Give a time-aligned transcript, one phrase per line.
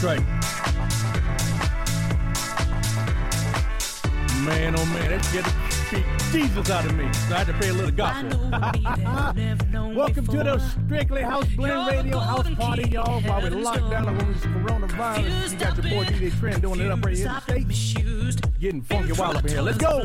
[0.00, 0.26] strike.
[4.46, 7.12] Man, oh man, that scared the Jesus out of me.
[7.12, 8.30] So I had to play a little gospel.
[9.94, 13.20] Welcome to the Strictly House Blend Radio House Party, y'all.
[13.20, 16.90] While we locked down on this coronavirus, you got your boy DJ Trend doing it
[16.90, 18.40] up right here in the States.
[18.58, 19.60] Getting funky wild up in here.
[19.60, 20.02] Let's go.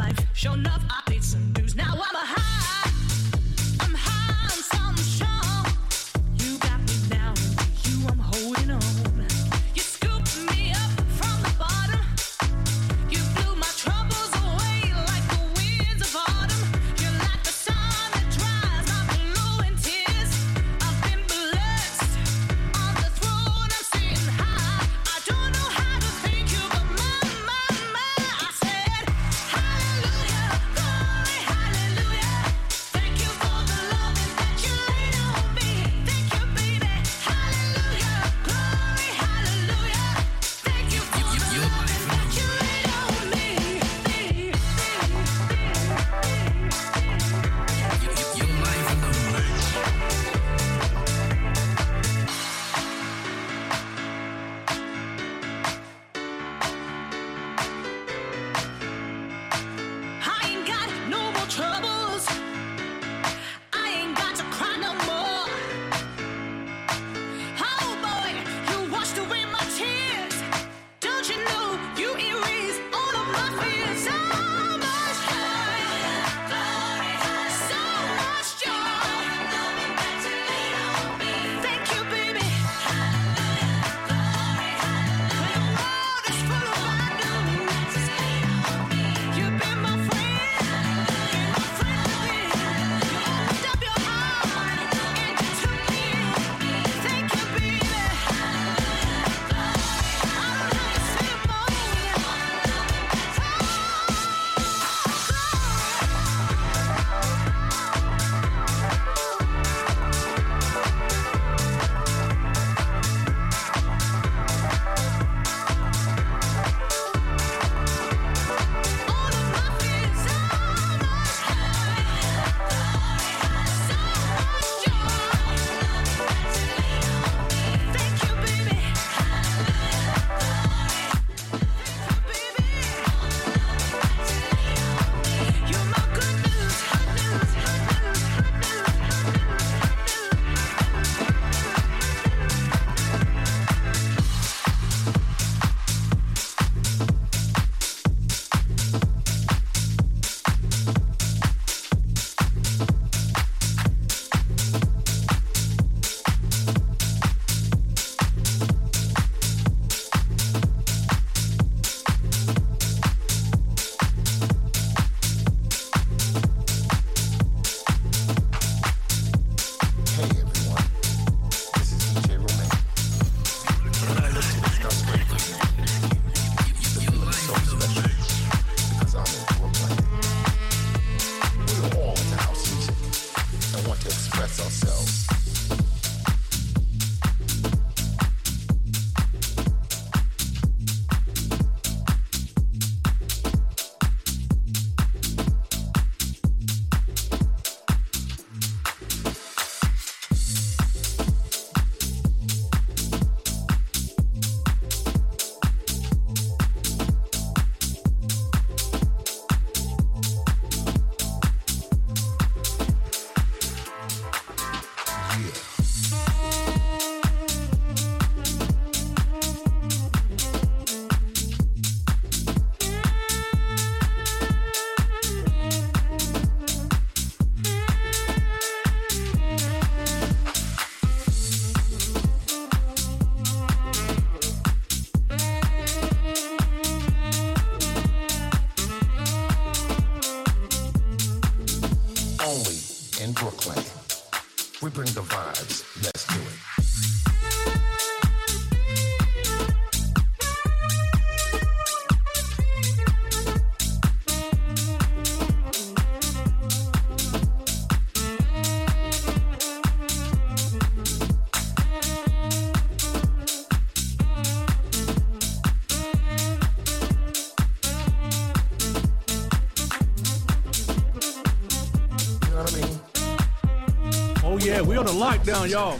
[275.45, 275.99] down, y'all.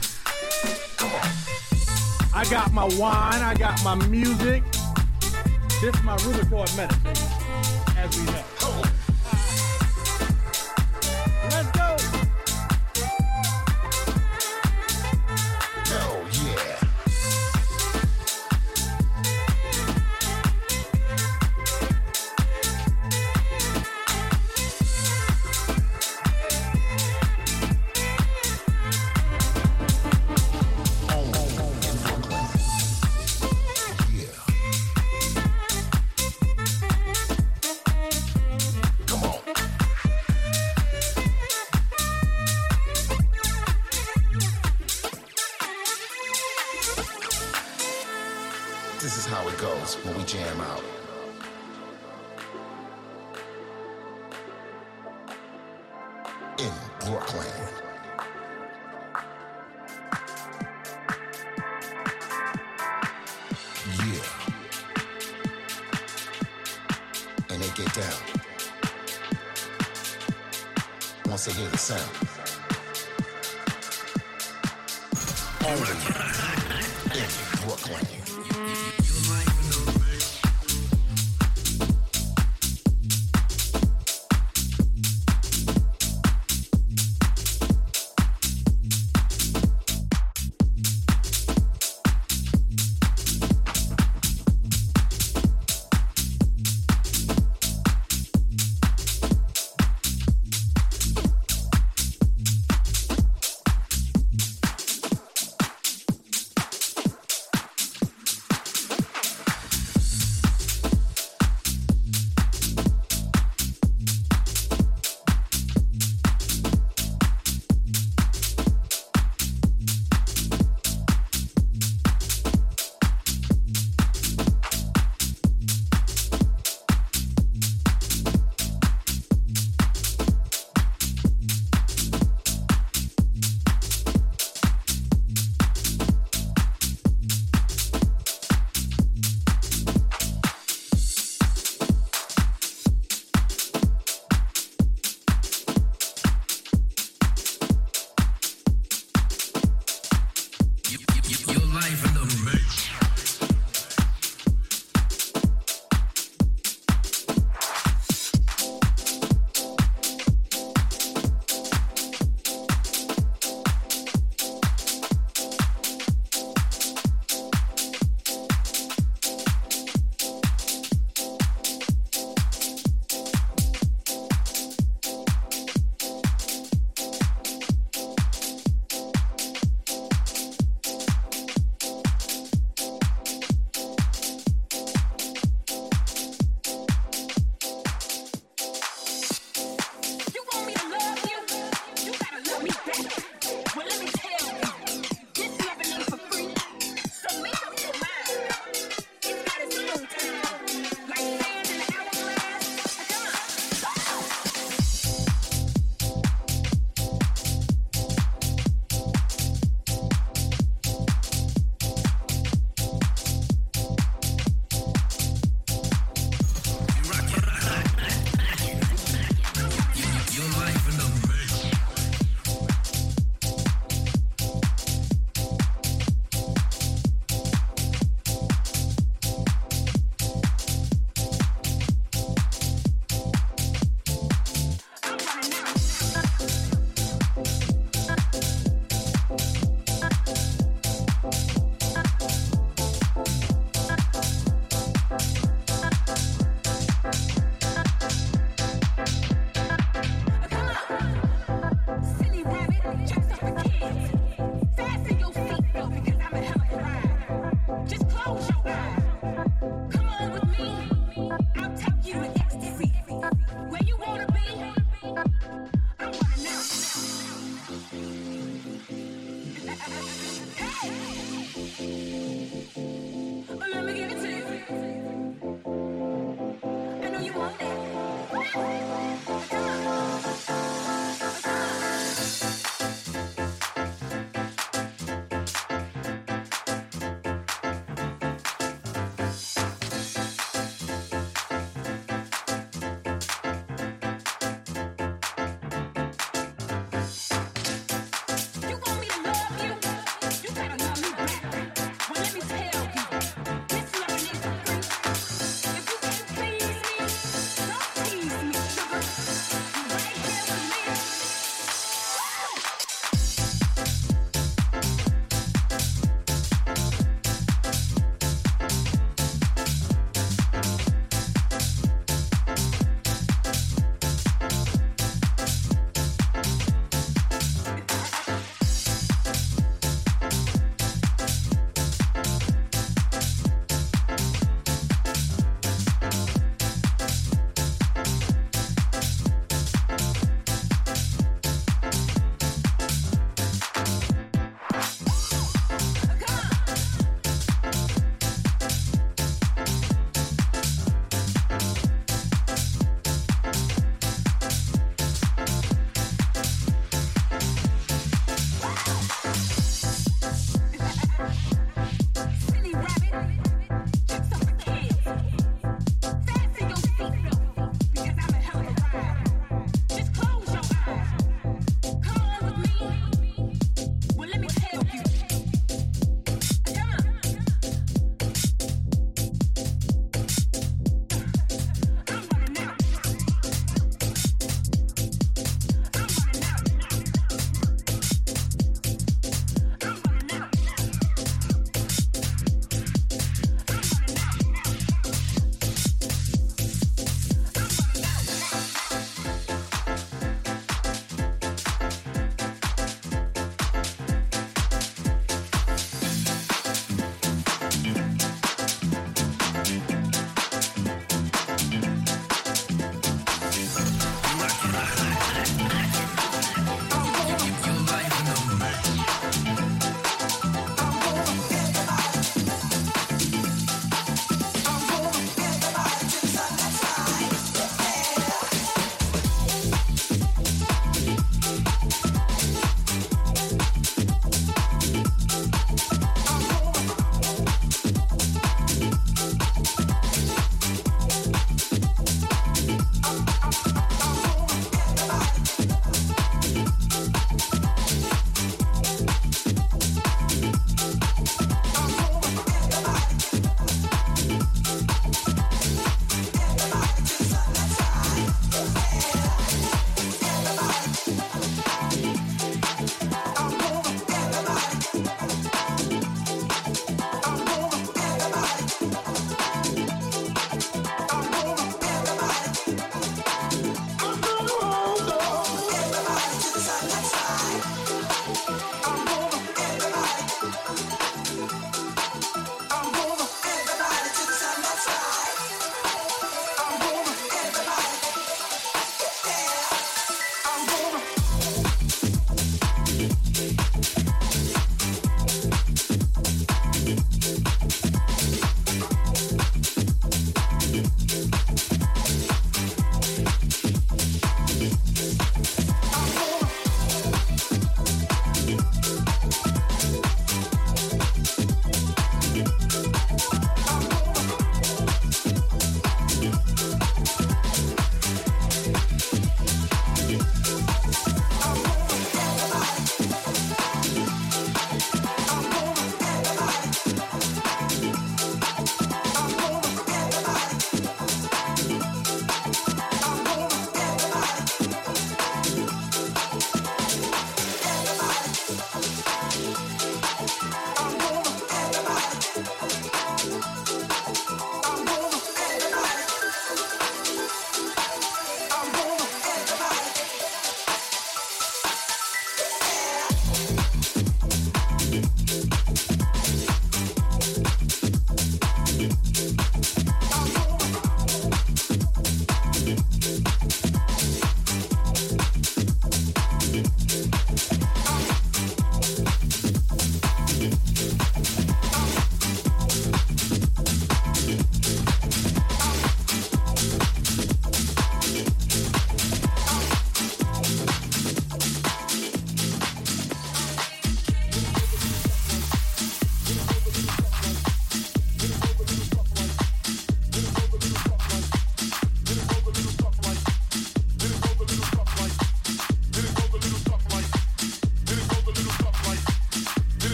[2.34, 4.64] I got my wine, I got my music.
[5.80, 7.05] This is my Rubicon medicine.
[71.88, 72.15] awesome.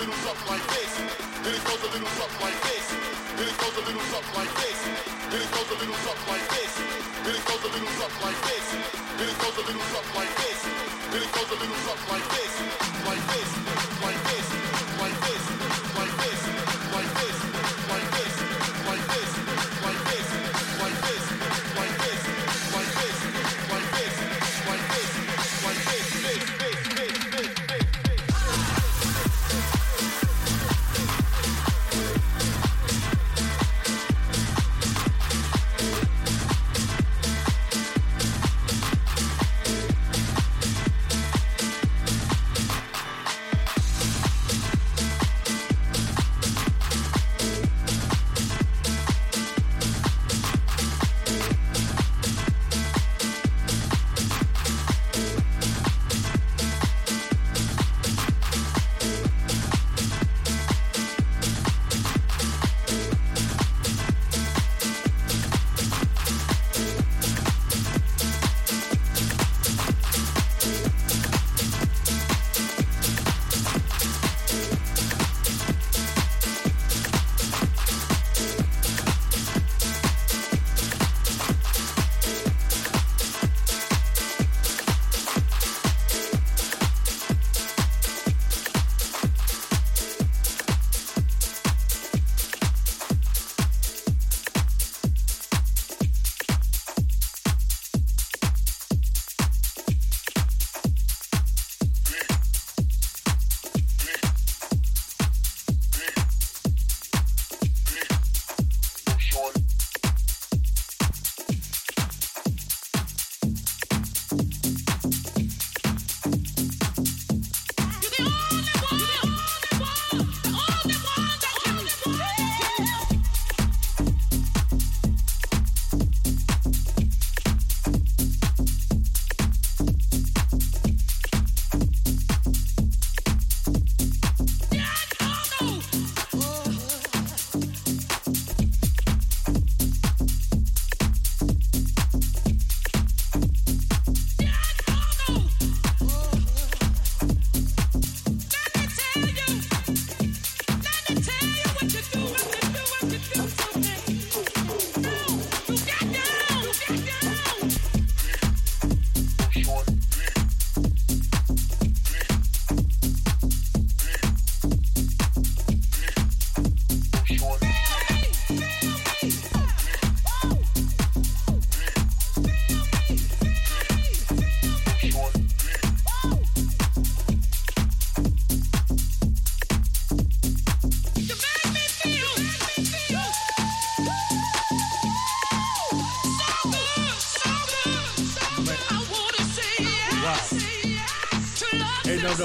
[0.00, 0.92] Little something like this.
[1.44, 2.86] Then it a little something like this.
[3.36, 4.78] Then it a little something like this.
[5.28, 6.72] Then it a little something like this.
[7.20, 8.66] Then it a little something like this.
[9.20, 10.58] Then it goes a little something like this.
[11.12, 12.08] Then it goes a little something.
[12.10, 12.52] Like this.
[13.04, 13.79] Like this.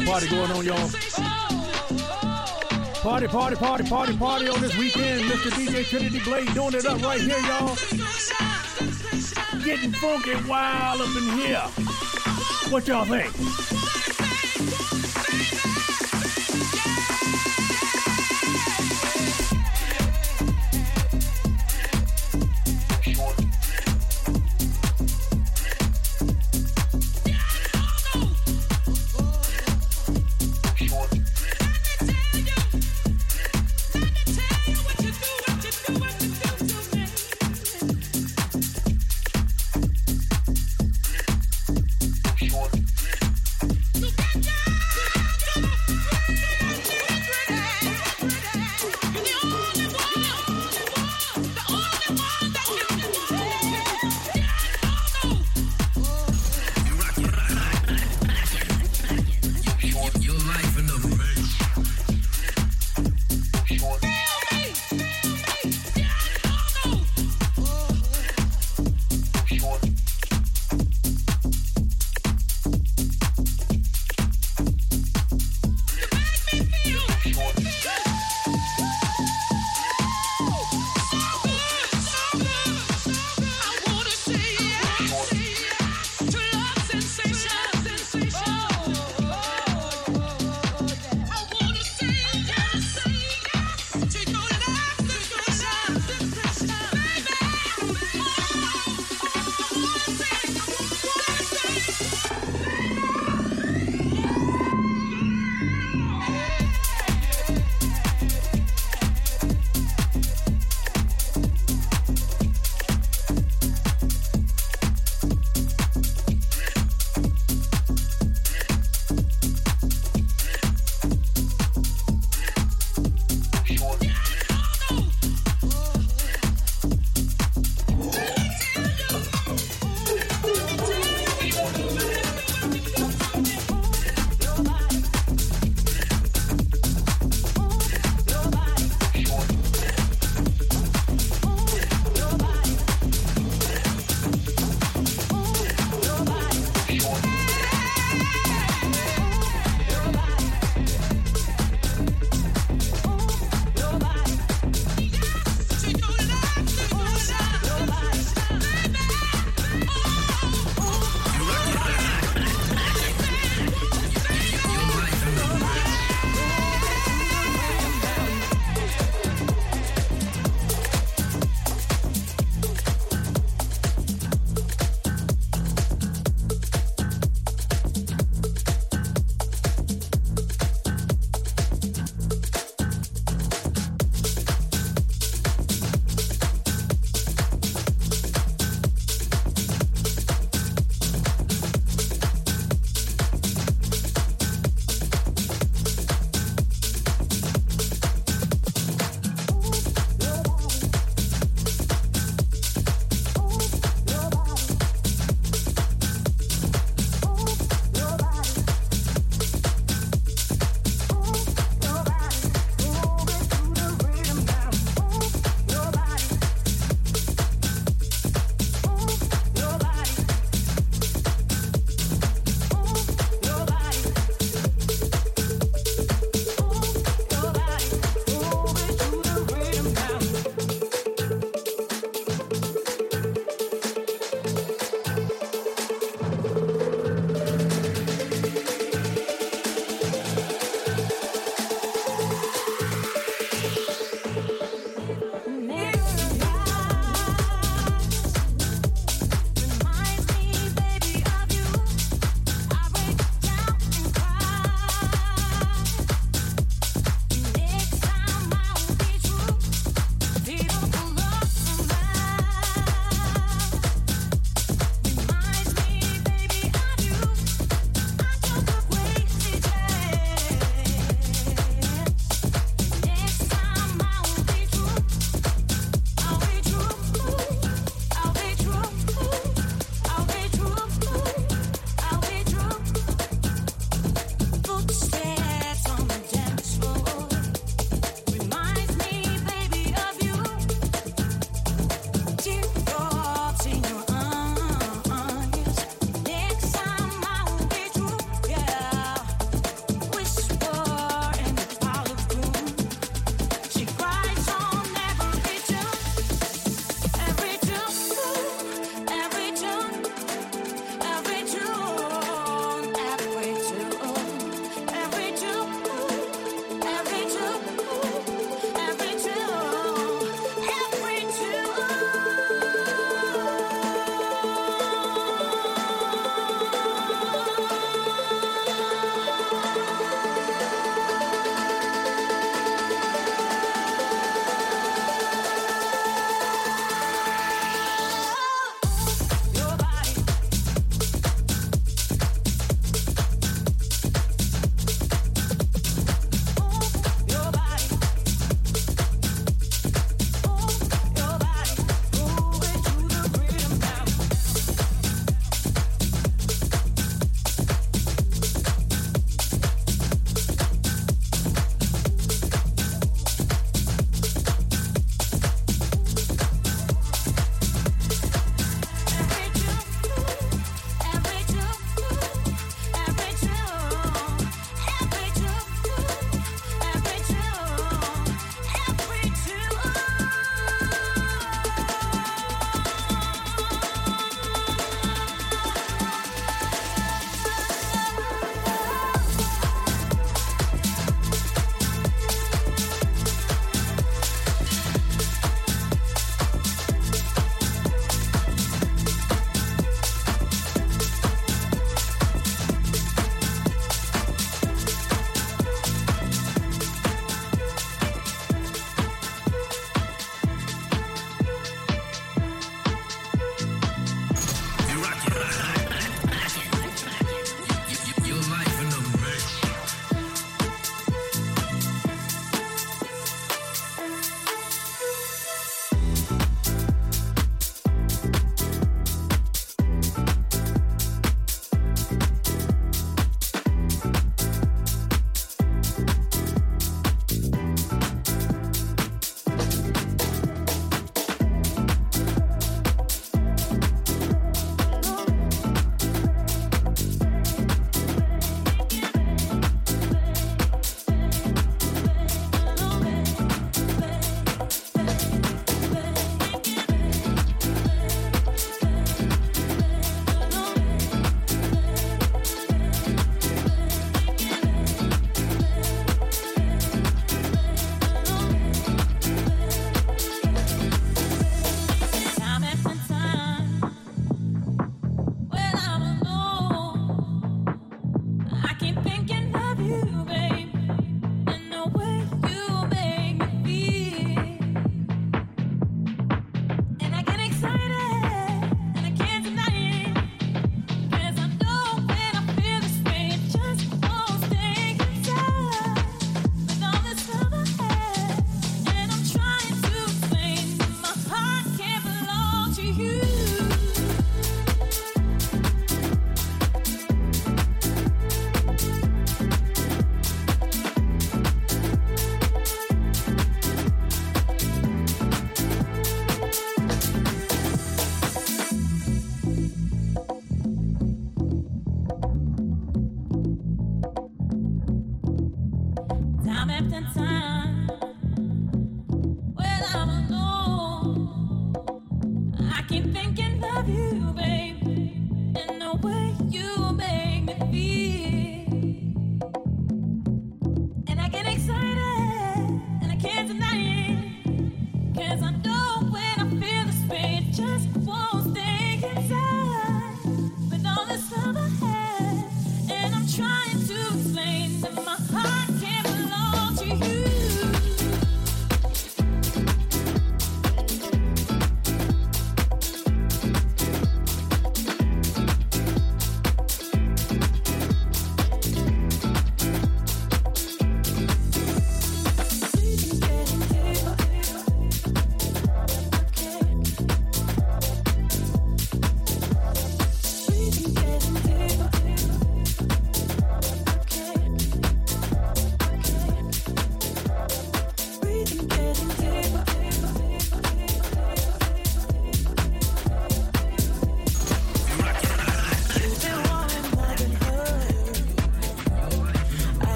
[0.00, 0.90] Party going on, y'all.
[3.02, 5.22] Party, party, party, party, party on this weekend.
[5.22, 5.50] Mr.
[5.50, 7.76] DJ Trinity Blade doing it up right here, y'all.
[9.64, 11.62] Getting funky wild up in here.
[12.70, 13.63] What y'all think?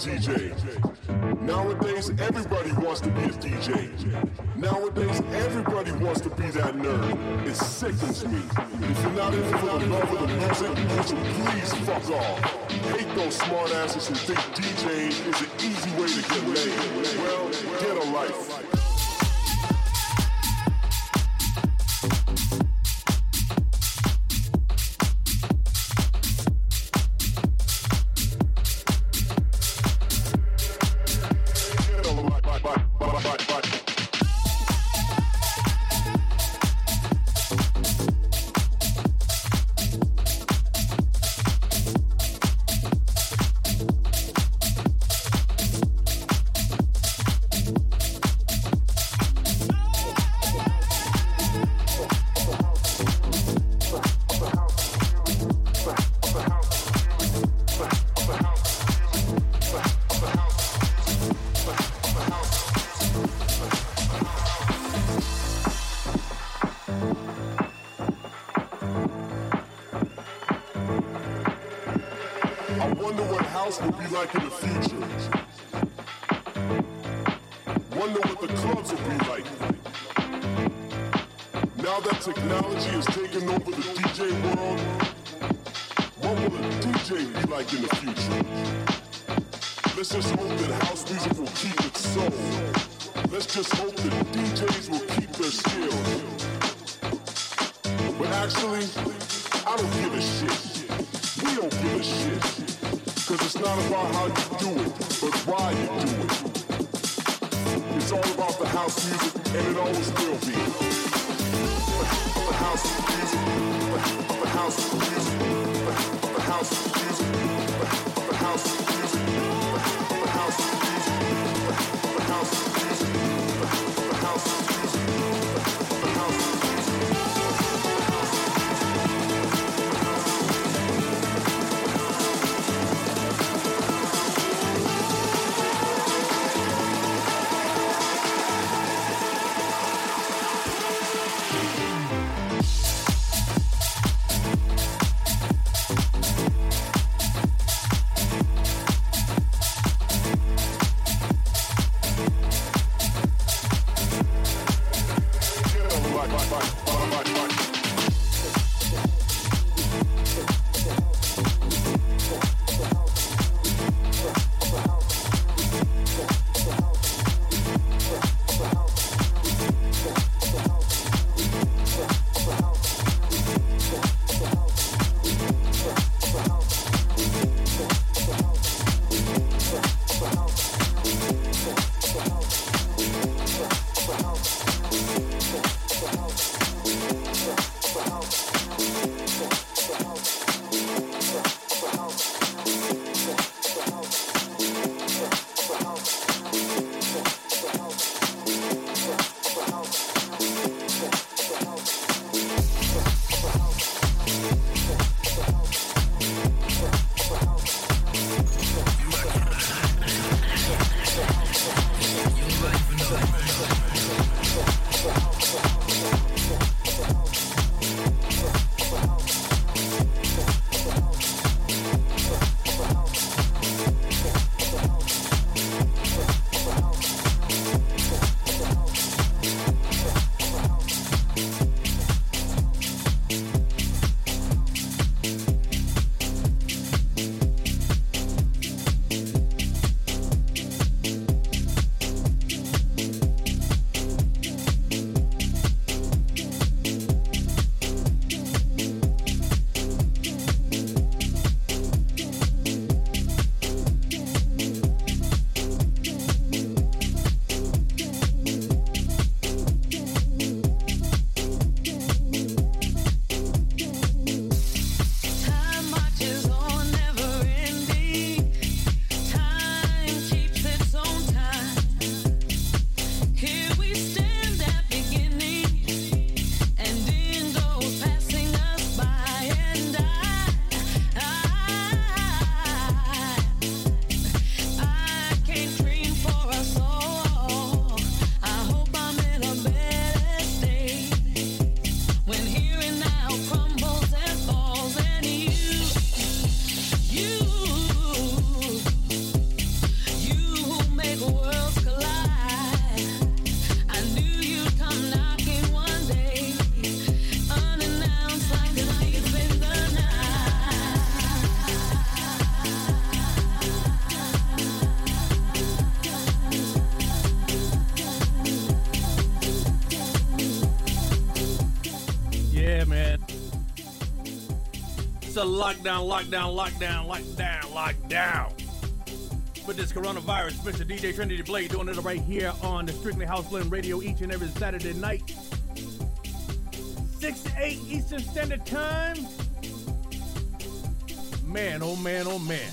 [0.00, 0.50] DJ.
[1.42, 4.56] Nowadays, everybody wants to be a DJ.
[4.56, 7.46] Nowadays, everybody wants to be that nerd.
[7.46, 8.40] It sickens me.
[8.88, 12.70] If you're not in for the love of the music, would you please fuck off?
[12.96, 16.99] Hate those smartasses who think DJing is an easy way to get laid.
[325.50, 329.66] lockdown, lockdown, lockdown, lockdown, lockdown.
[329.66, 330.86] With this coronavirus, Mr.
[330.86, 334.32] DJ Trinity Blade doing it right here on the Strictly House Blend Radio each and
[334.32, 335.22] every Saturday night.
[337.18, 339.16] 6 to 8 Eastern Standard Time.
[341.44, 342.70] Man, oh man, oh man.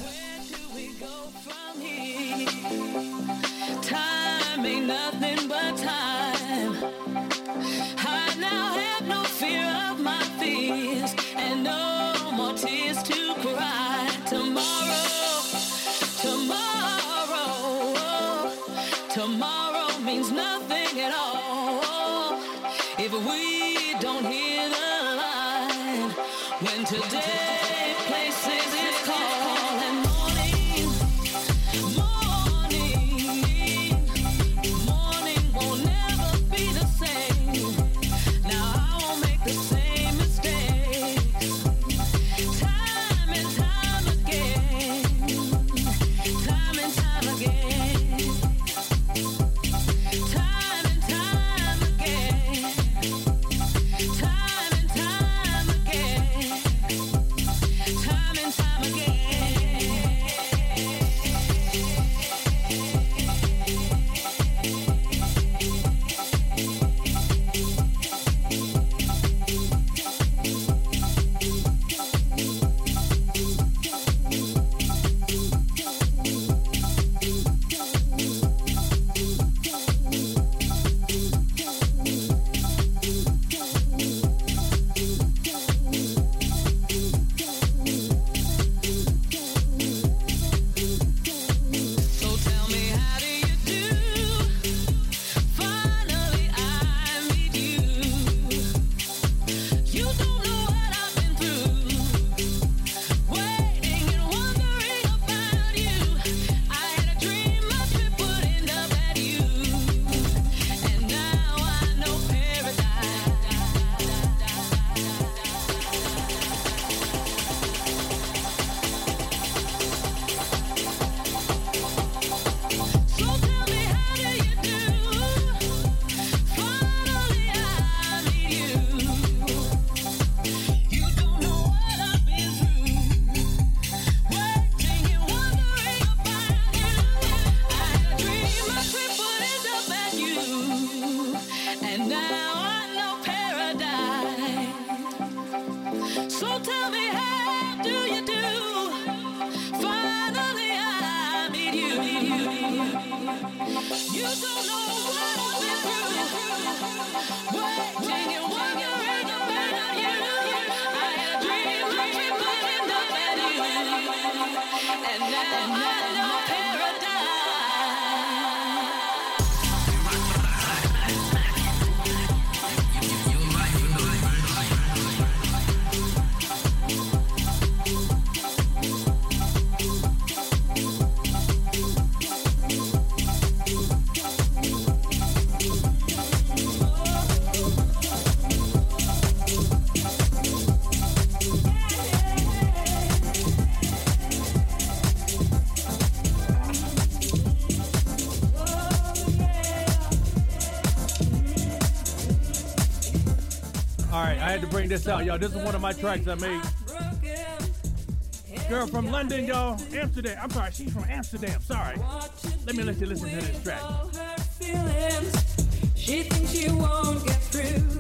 [204.88, 205.38] This out, y'all.
[205.38, 206.61] This is one of my tracks I made.
[208.69, 209.79] Girl from London, y'all.
[209.93, 210.38] Amsterdam.
[210.41, 211.61] I'm sorry, she's from Amsterdam.
[211.61, 211.97] Sorry.
[212.65, 213.81] Let me let you listen to this track.
[215.95, 217.97] She thinks she won't get through.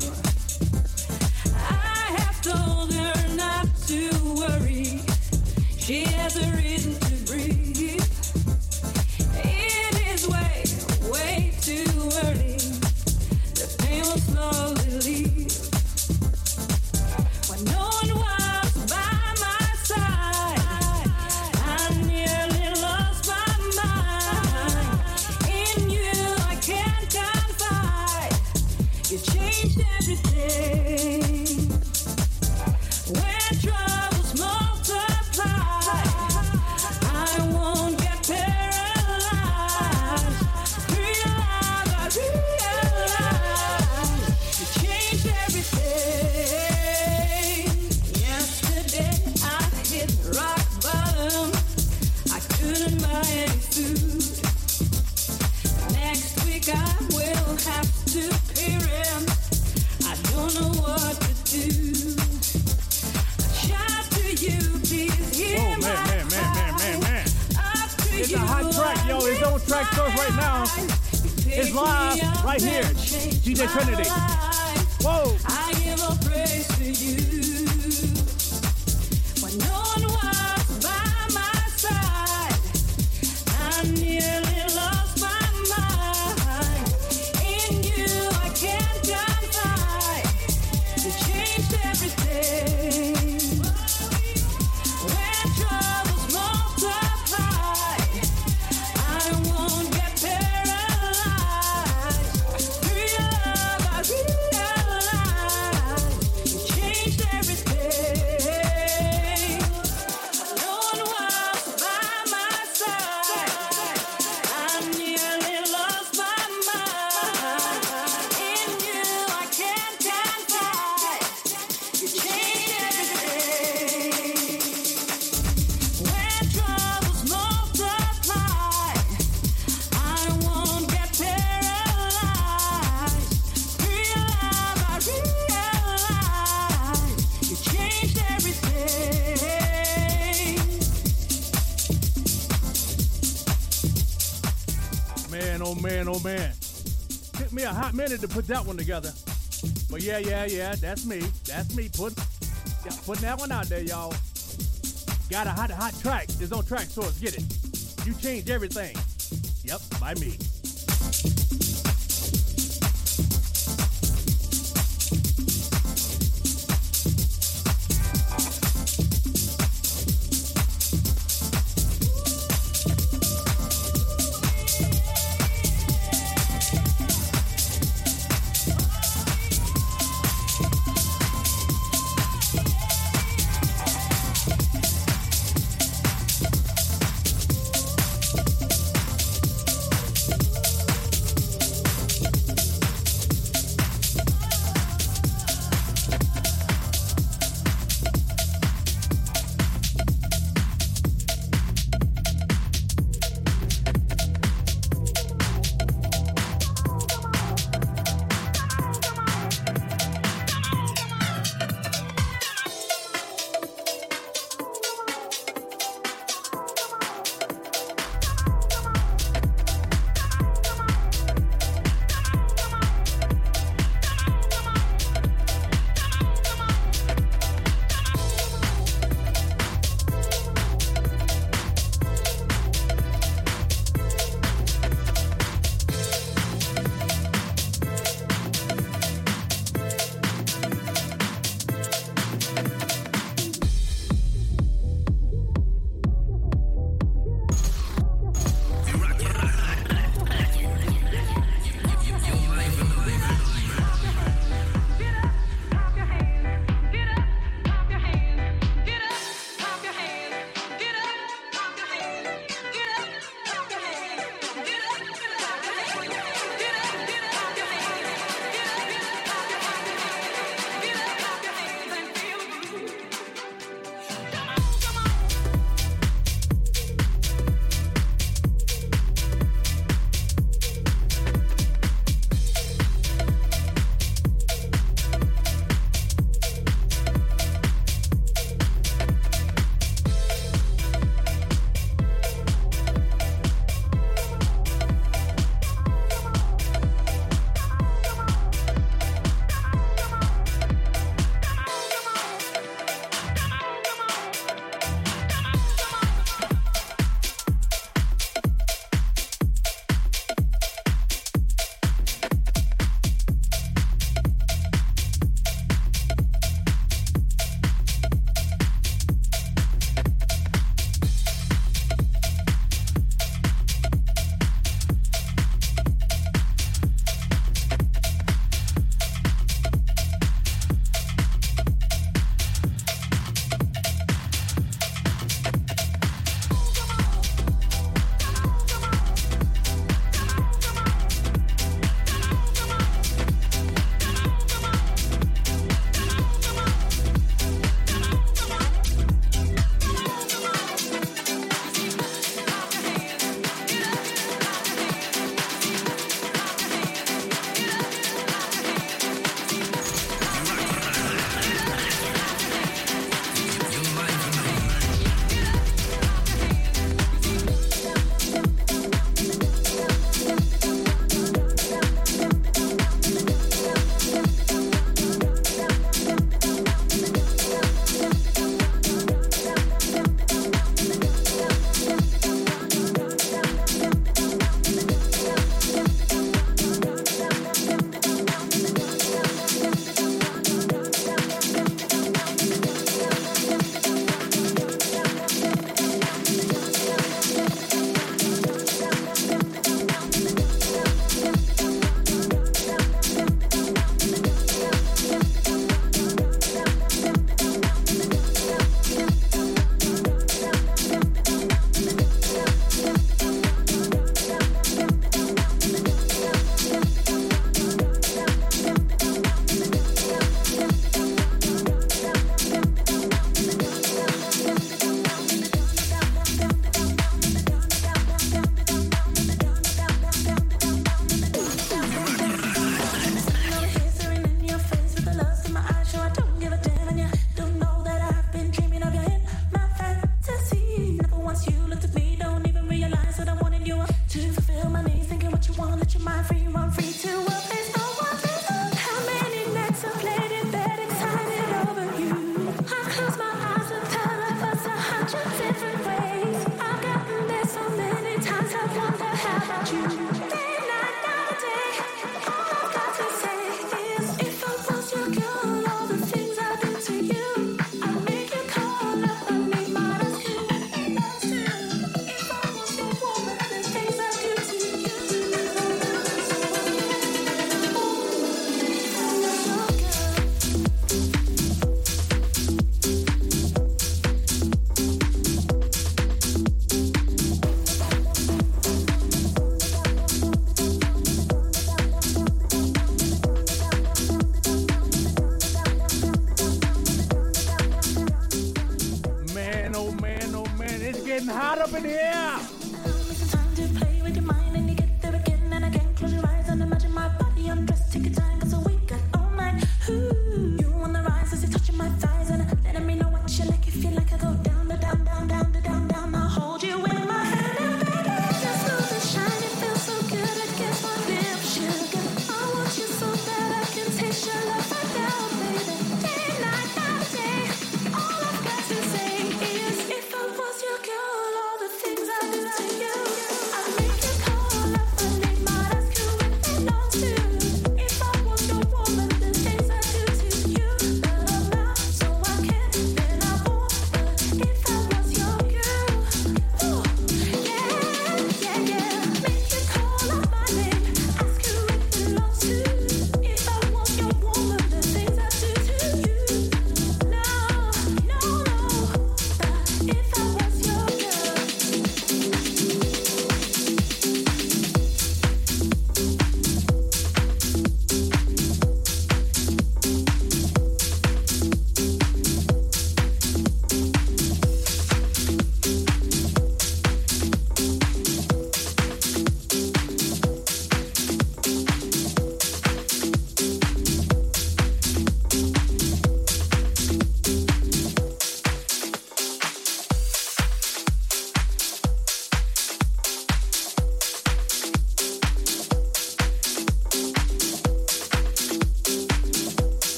[148.37, 149.11] Put that one together.
[149.89, 151.21] But yeah, yeah, yeah, that's me.
[151.47, 151.89] That's me.
[151.89, 152.13] Put,
[152.85, 154.13] yeah, putting that one out there, y'all.
[155.27, 156.25] Got a hot, hot track.
[156.39, 157.19] It's on Traxsource.
[157.19, 158.05] Get it.
[158.05, 158.95] You changed everything.
[159.63, 160.37] Yep, by me.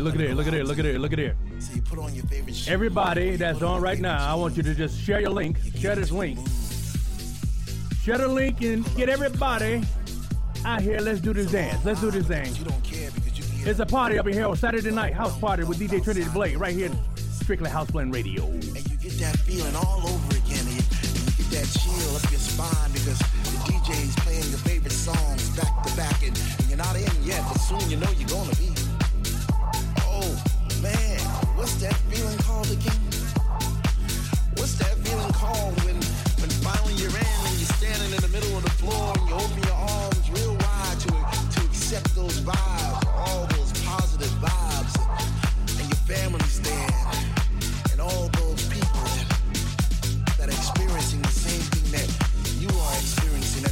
[0.00, 1.36] Look at here, look at it, look at it, look at it.
[1.58, 2.68] So you put on your favorite.
[2.68, 5.58] Everybody that's on right now, I want you to just share your link.
[5.76, 6.38] Share this link.
[8.02, 9.82] Share the link and get everybody
[10.64, 10.98] out here.
[11.00, 11.84] Let's do this dance.
[11.84, 12.54] Let's do this thing.
[12.56, 15.14] You don't care because you can It's a party up in here on Saturday night
[15.14, 18.46] house party with DJ Trinity Blade right here, Strictly House Blend Radio.
[18.46, 20.66] and you get that feeling all over again.
[20.66, 20.82] And you,
[21.38, 23.20] get that chill up your spine because
[23.90, 27.58] DJs playing your favorite songs back to back, and, and you're not in yet, but
[27.58, 28.70] soon you know you're gonna be.
[30.06, 30.30] Oh
[30.82, 31.18] man,
[31.56, 33.02] what's that feeling called again?
[34.54, 35.96] What's that feeling called when,
[36.38, 39.34] when finally you're in and you're standing in the middle of the floor and you
[39.34, 41.10] open your arms real wide to
[41.58, 46.89] to accept those vibes, all those positive vibes, and, and your family's there.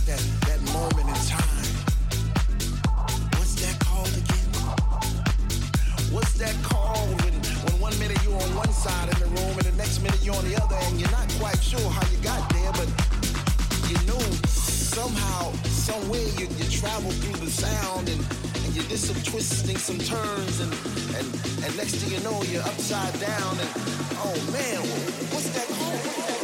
[0.09, 0.25] that,
[0.73, 1.69] moment in time.
[3.37, 4.49] What's that called again?
[6.09, 9.77] What's that called when, when one minute you're on one side the room and the
[9.77, 12.73] next minute you're on the other and you're not quite sure how you got there,
[12.73, 12.89] but
[13.85, 15.53] you knew somehow,
[16.41, 18.25] you, traveled through the sound and,
[18.73, 19.17] you did some
[19.77, 20.73] some turns, and,
[21.19, 21.27] and,
[21.65, 23.71] and next thing you know, you're upside down and
[24.25, 24.81] oh man,
[25.33, 26.38] what's that called?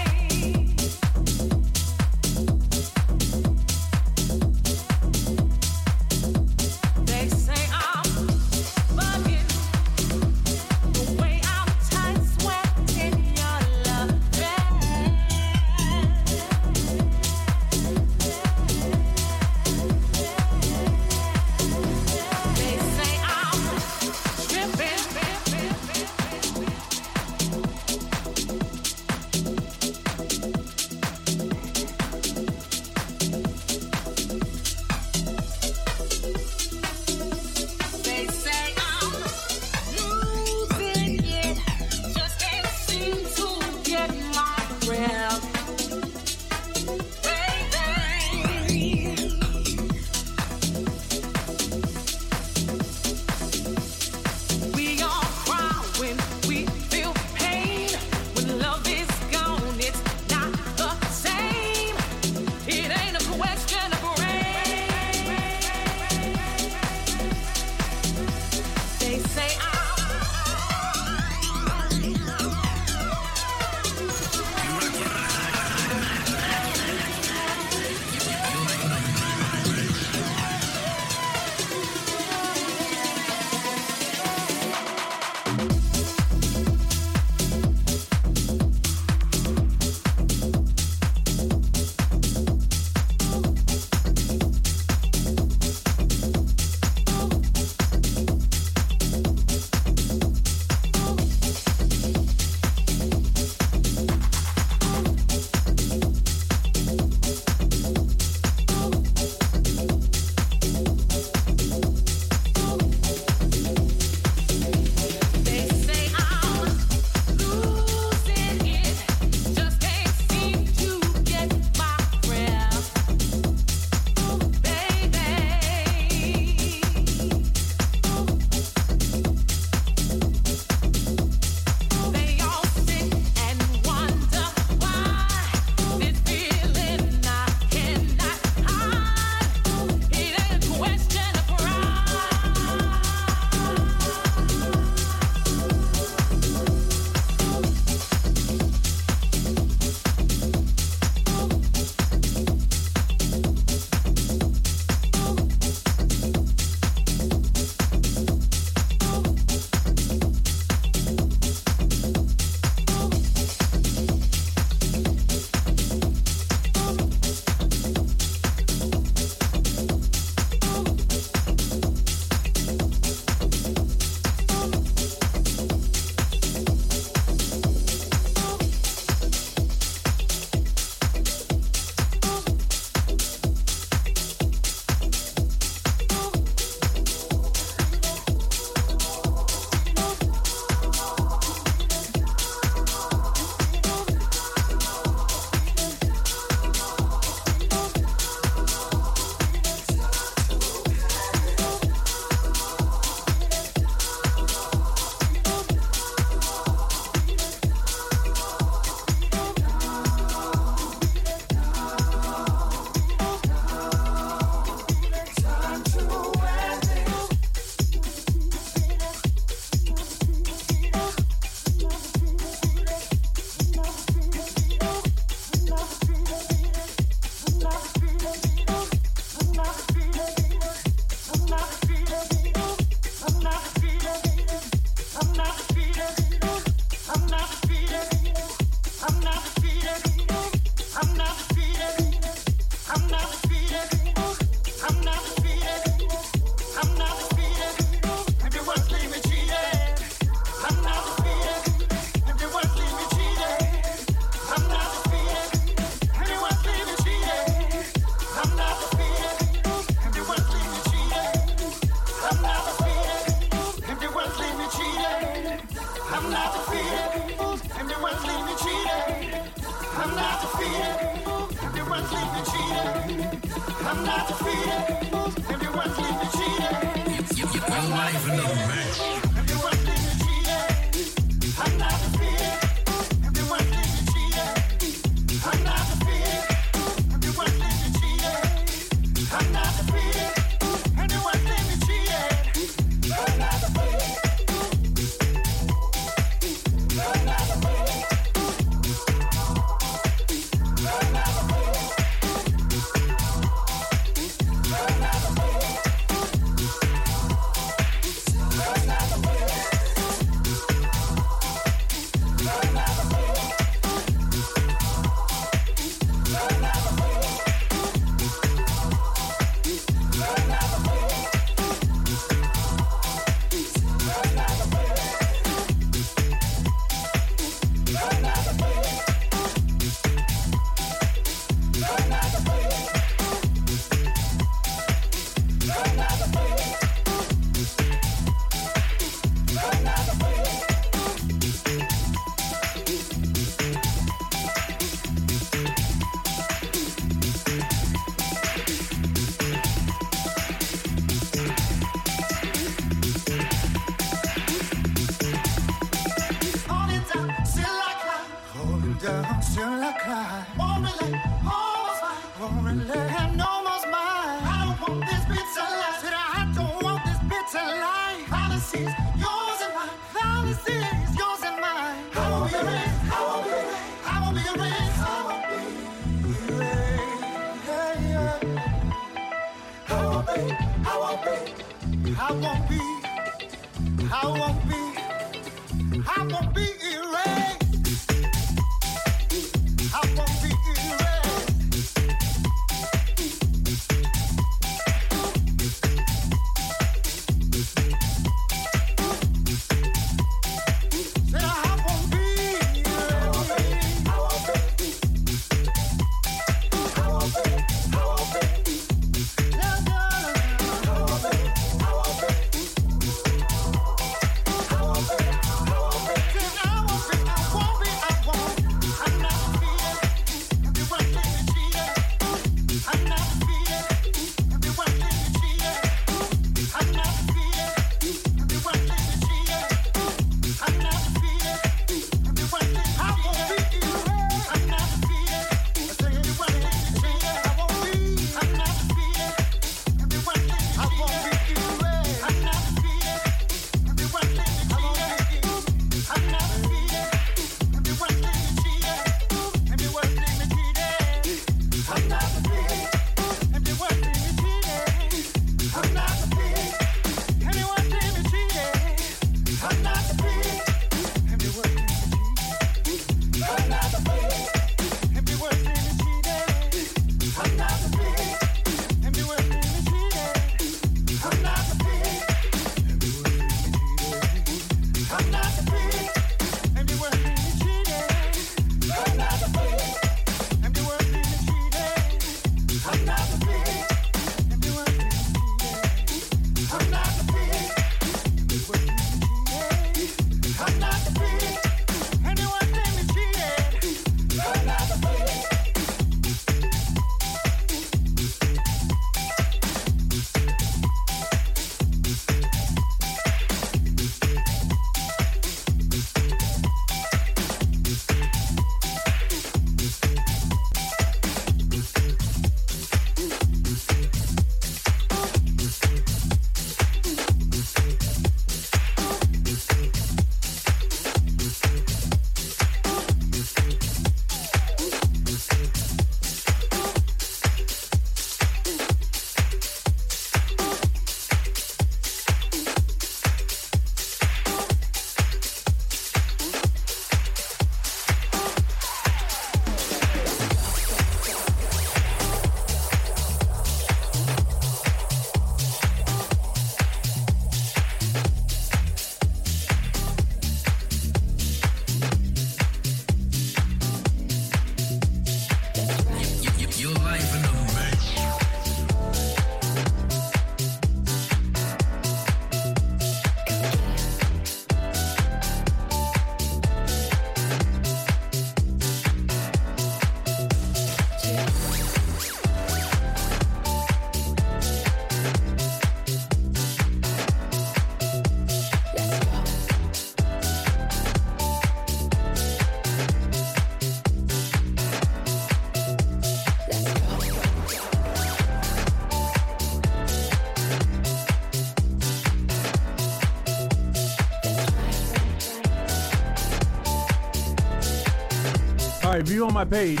[599.32, 600.00] You're on my page,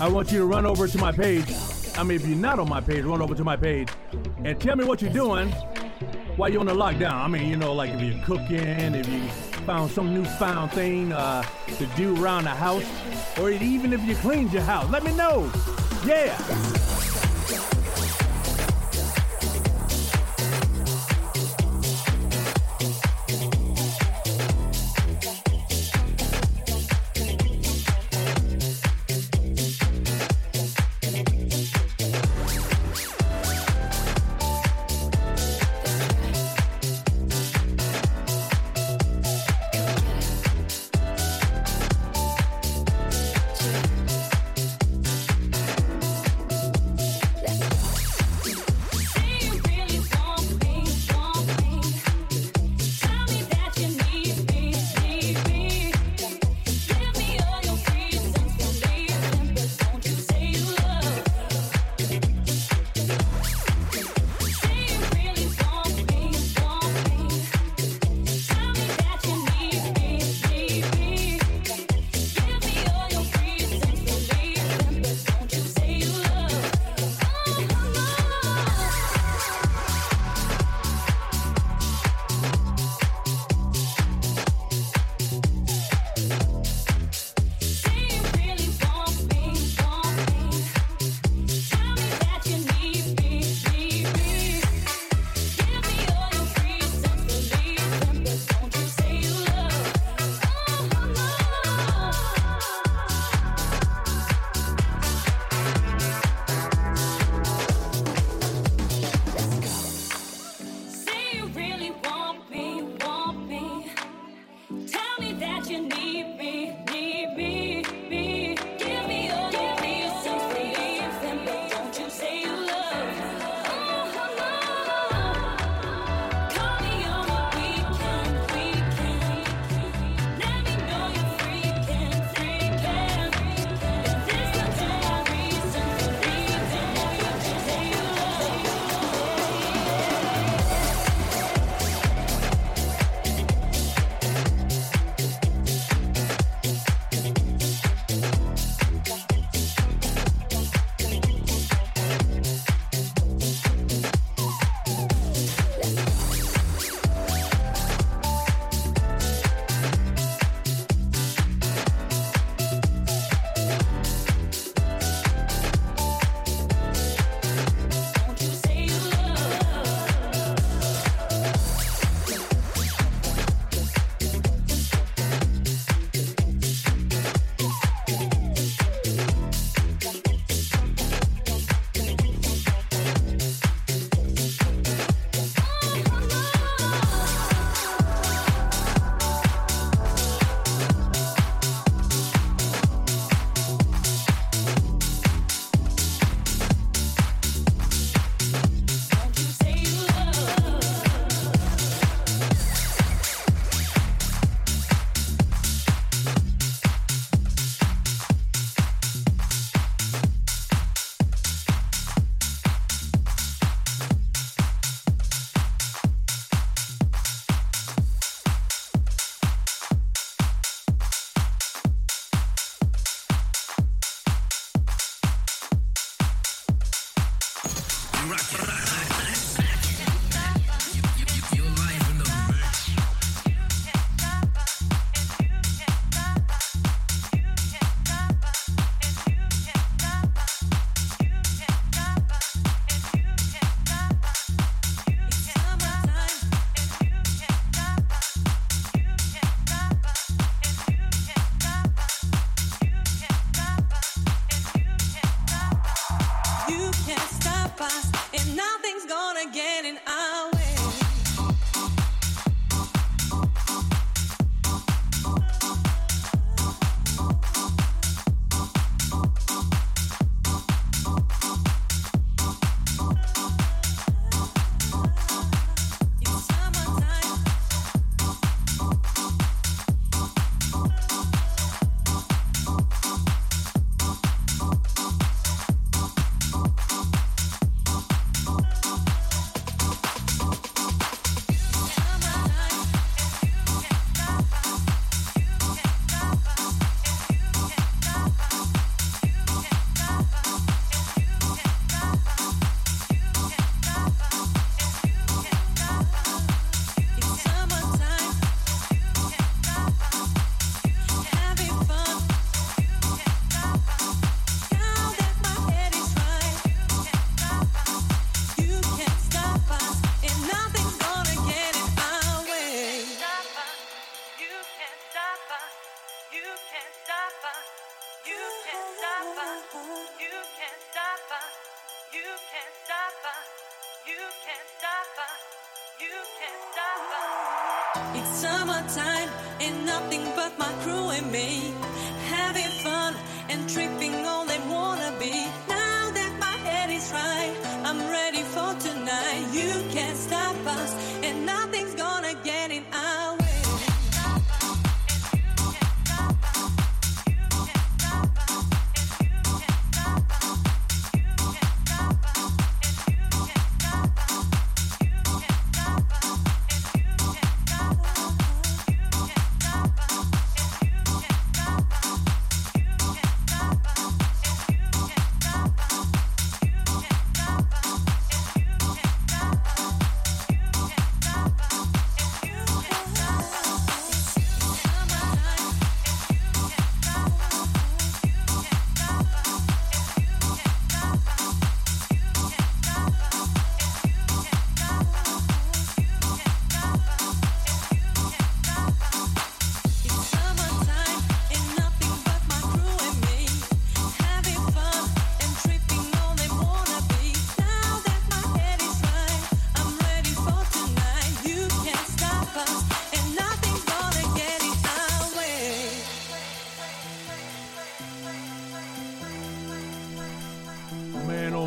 [0.00, 1.46] I want you to run over to my page.
[1.96, 3.88] I mean, if you're not on my page, run over to my page
[4.44, 5.50] and tell me what you're doing
[6.36, 7.12] while you're on the lockdown.
[7.12, 9.28] I mean, you know, like if you're cooking, if you
[9.64, 11.42] found some newfound thing uh,
[11.78, 12.84] to do around the house,
[13.38, 14.90] or even if you cleaned your house.
[14.90, 15.50] Let me know.
[16.04, 16.36] Yeah.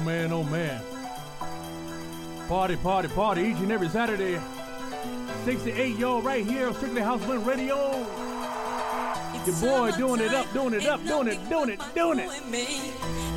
[0.07, 0.81] man, oh man.
[2.47, 4.39] Party, party, party each and every Saturday.
[5.43, 7.75] 68, y'all, right here on Strictly House Radio.
[9.45, 13.36] Your boy doing it up, doing it up, doing it, doing it, doing it.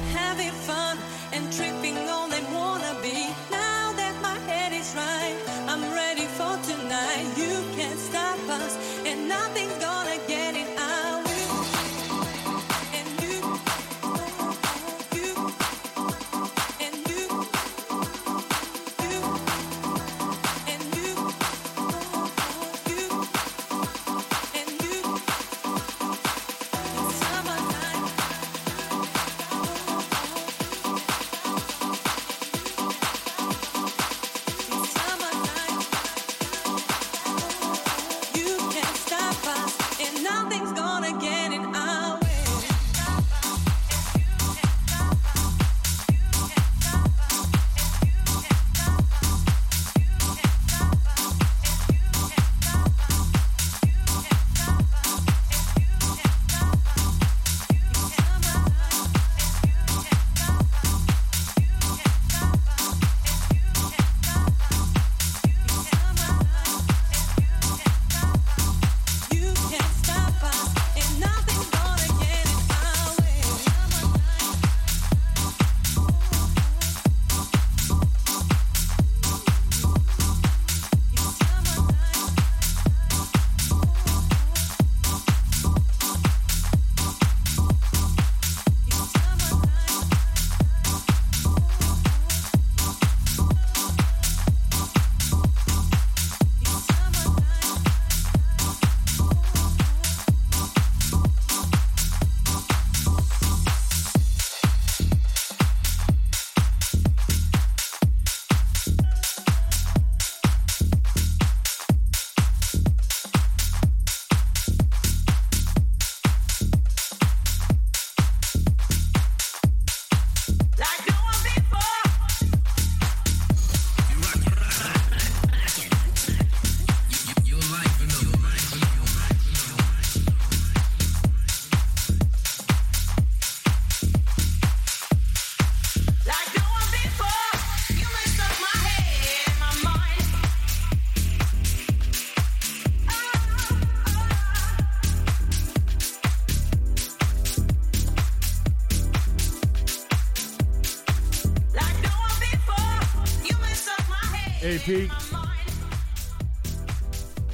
[154.84, 155.10] Pete.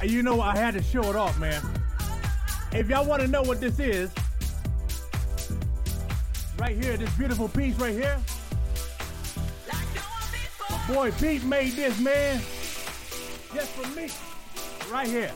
[0.03, 1.61] You know, I had to show it off, man.
[2.71, 4.11] If y'all want to know what this is,
[6.59, 8.19] right here, this beautiful piece right here.
[10.87, 12.39] Boy Pete made this, man,
[13.53, 14.09] just for me,
[14.91, 15.31] right here.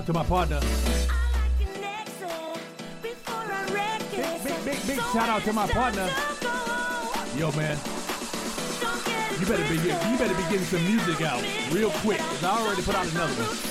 [0.00, 0.56] Out to my partner.
[0.56, 2.62] I like an exit
[3.02, 4.44] before I wreck it.
[4.44, 6.08] Big, big, big shout out to my partner.
[7.36, 7.76] Yo, man,
[8.80, 12.18] Don't get it you better be you better be getting some music out real quick.
[12.18, 13.69] Cause I already put out another one.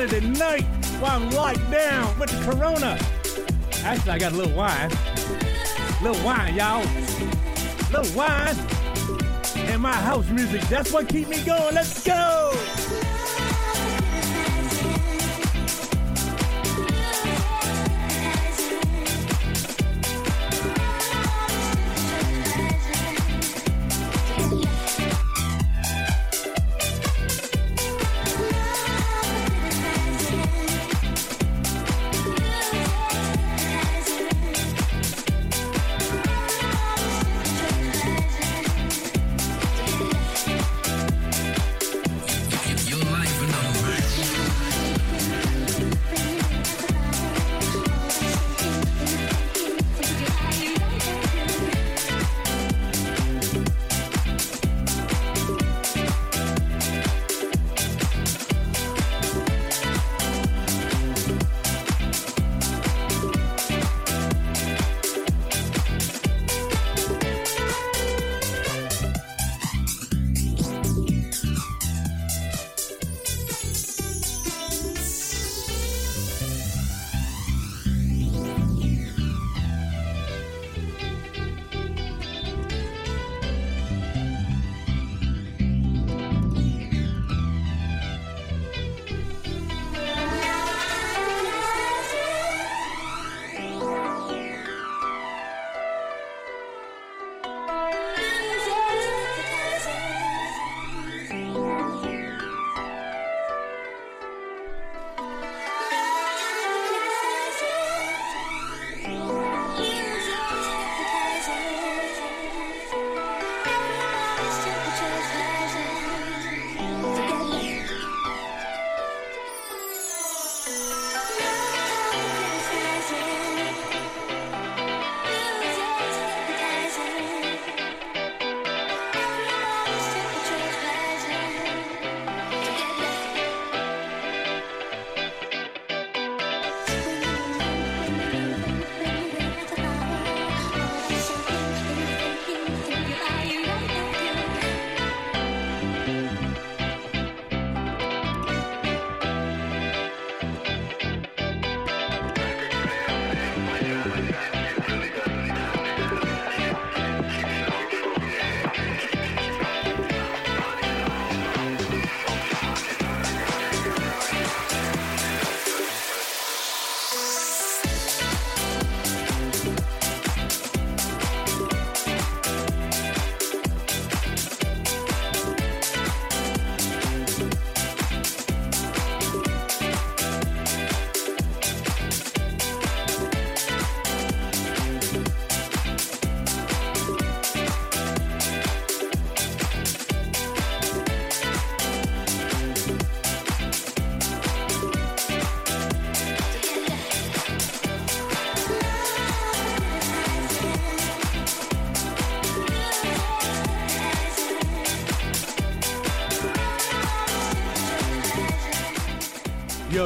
[0.00, 0.64] Saturday night
[0.98, 2.98] while I'm locked down with the Corona.
[3.84, 4.88] Actually, I got a little wine.
[6.02, 6.82] Little wine, y'all.
[7.92, 8.56] Little wine.
[9.56, 10.62] And my house music.
[10.70, 11.74] That's what keep me going.
[11.74, 12.29] Let's go.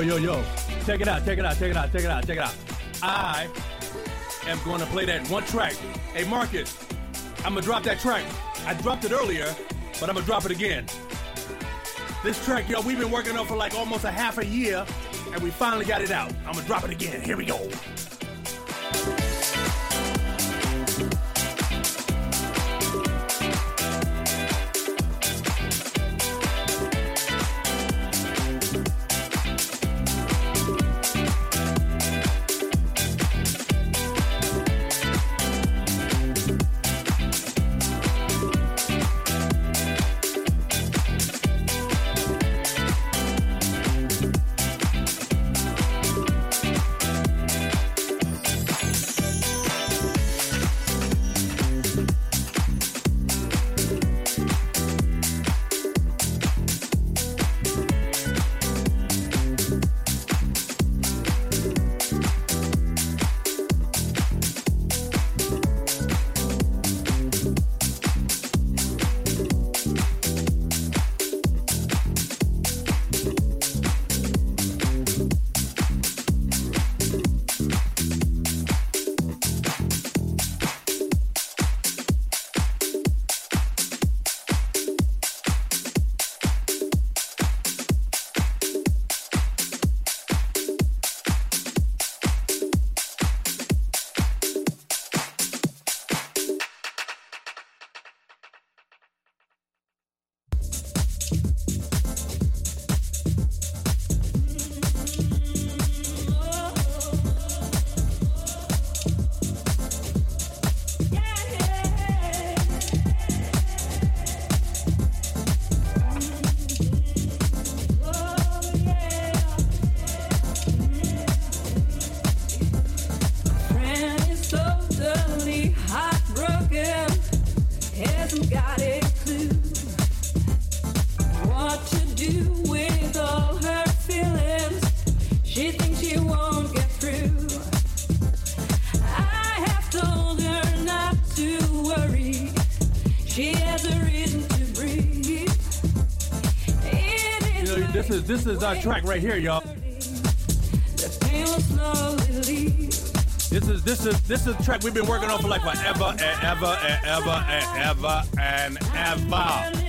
[0.04, 0.44] Yo, yo.
[0.84, 2.54] Check it out, check it out, check it out, check it out, check it out.
[3.02, 3.48] I
[4.46, 5.74] am going to play that one track.
[6.12, 6.78] Hey, Marcus,
[7.38, 8.24] I'm going to drop that track.
[8.66, 9.54] I dropped it earlier,
[10.00, 10.86] but I'm going to drop it again.
[12.22, 14.84] This track, yo, we've been working on for like almost a half a year,
[15.32, 16.32] and we finally got it out.
[16.46, 17.20] I'm going to drop it again.
[17.22, 17.68] Here we go.
[148.34, 149.60] This is our track right here, y'all.
[153.50, 156.16] This is this is this is a track we've been working on for like forever
[156.18, 159.83] and ever and ever and ever and ever.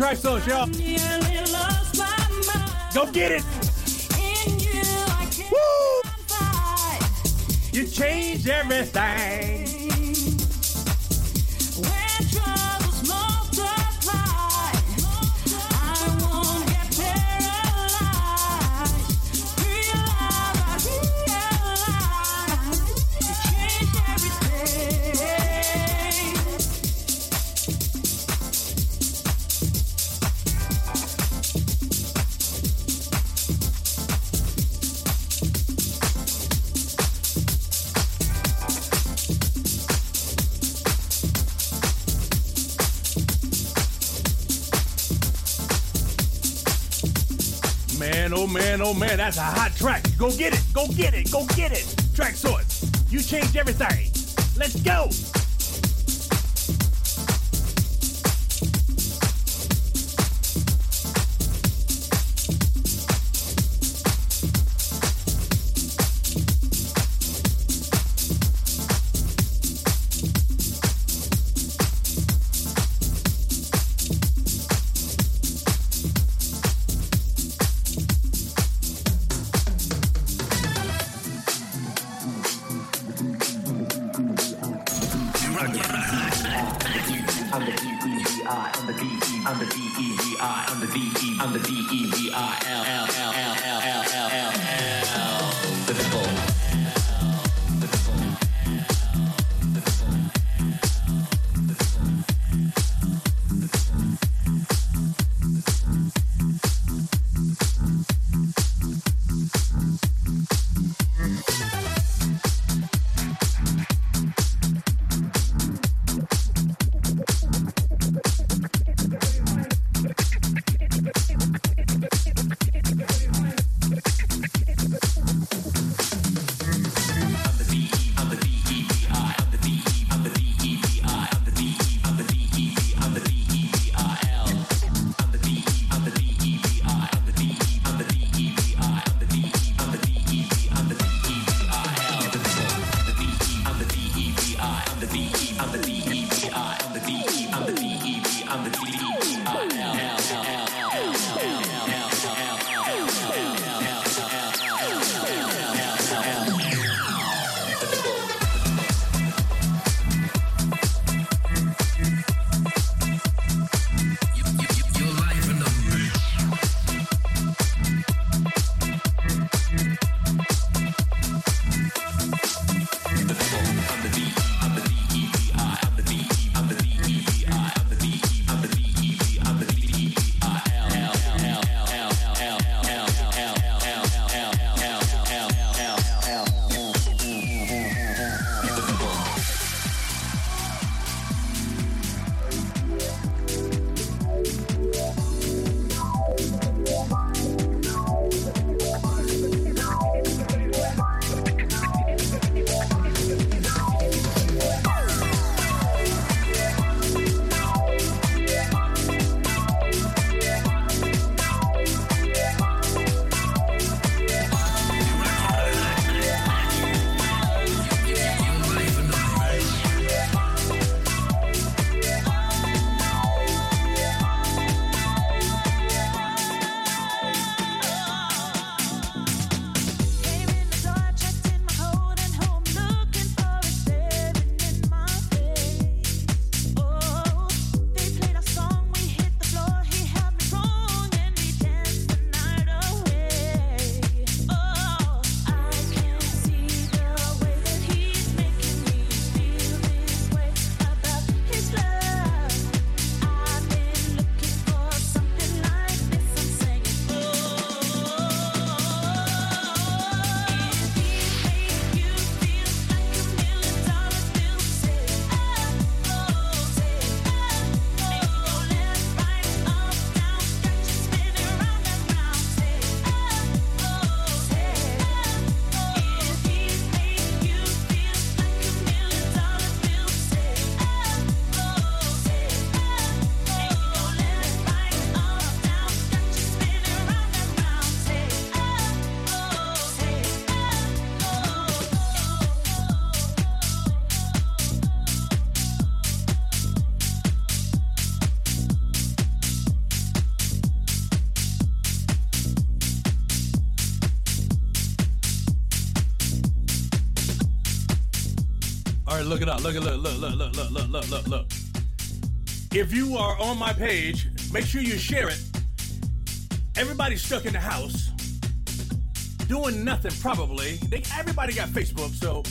[0.00, 0.66] Out on y'all.
[0.66, 2.04] nearly lost my
[2.52, 2.94] mind.
[2.94, 3.44] Go get it.
[48.98, 50.04] Man, man, that's a hot track.
[50.18, 51.94] Go get it, go get it, go get it.
[52.14, 54.10] Track source, you changed everything.
[54.56, 55.08] Let's go.
[309.48, 309.62] It.
[309.62, 311.46] Look look look look look look look look look look.
[312.72, 315.40] If you are on my page, make sure you share it.
[316.76, 318.08] Everybody's stuck in the house,
[319.46, 320.72] doing nothing probably.
[320.88, 322.42] They, everybody got Facebook, so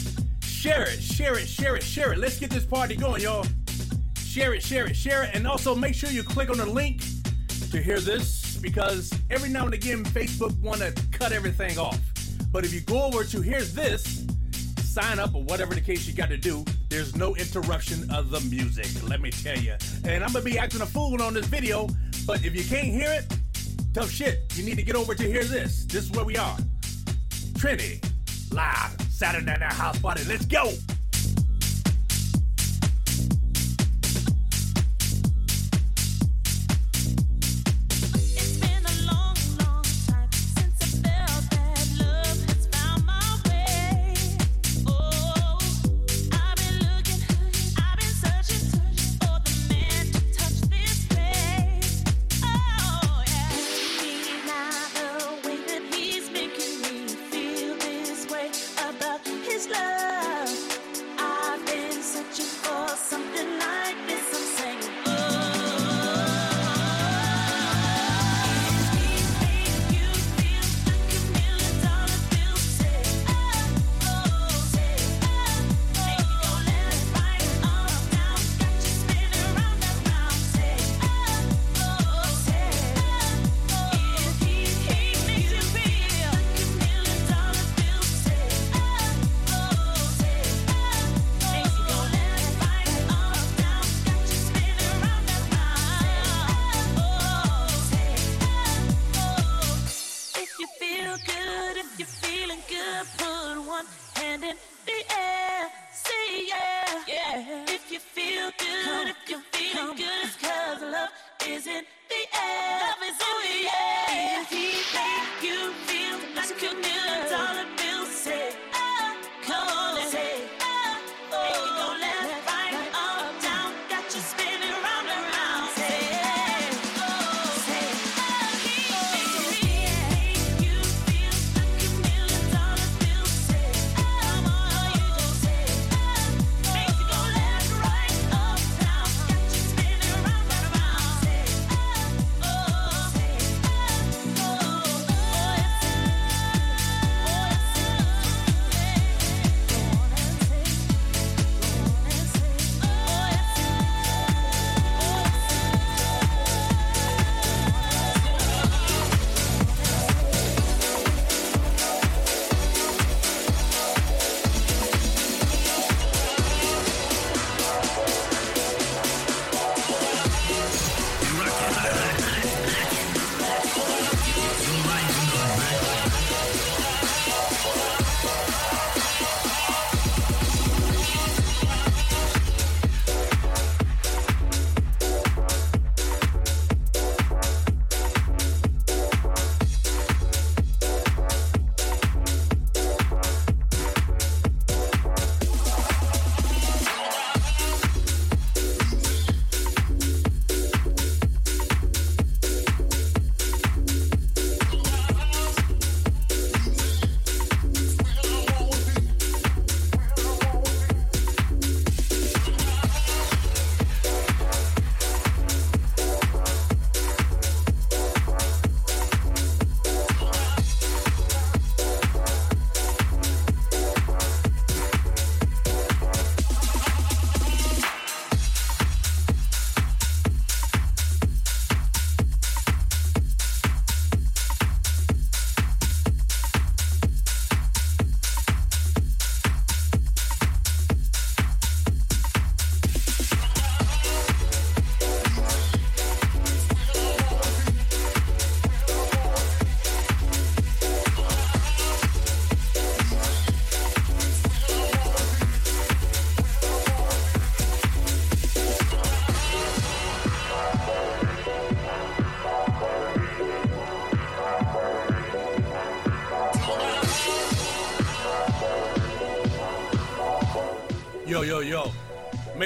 [0.41, 2.19] share it, share it, share it, share it.
[2.19, 3.45] Let's get this party going, y'all.
[4.17, 7.01] Share it, share it, share it, and also make sure you click on the link
[7.71, 11.99] to hear this because every now and again Facebook want to cut everything off.
[12.51, 14.25] But if you go over to here's this,
[14.77, 16.63] sign up or whatever the case you got to do,
[16.93, 18.87] there's no interruption of the music.
[19.09, 19.75] Let me tell you.
[20.05, 21.89] And I'm gonna be acting a fool on this video,
[22.27, 23.25] but if you can't hear it,
[23.93, 24.51] Tough shit.
[24.55, 25.85] You need to get over to hear this.
[25.85, 26.57] This is where we are.
[27.55, 28.01] Trinity,
[28.51, 30.23] live, Saturday Night House Party.
[30.27, 30.73] Let's go.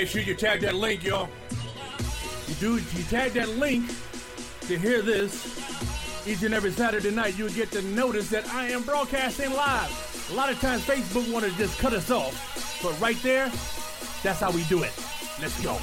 [0.08, 1.28] Make sure you tag that link, yo.
[2.48, 3.92] You do you tag that link
[4.62, 8.84] to hear this each and every Saturday night, you'll get to notice that I am
[8.84, 10.30] broadcasting live.
[10.32, 12.80] A lot of times Facebook want to just cut us off.
[12.82, 13.52] But right there,
[14.24, 14.94] that's how we do it.
[15.42, 15.78] Let's go.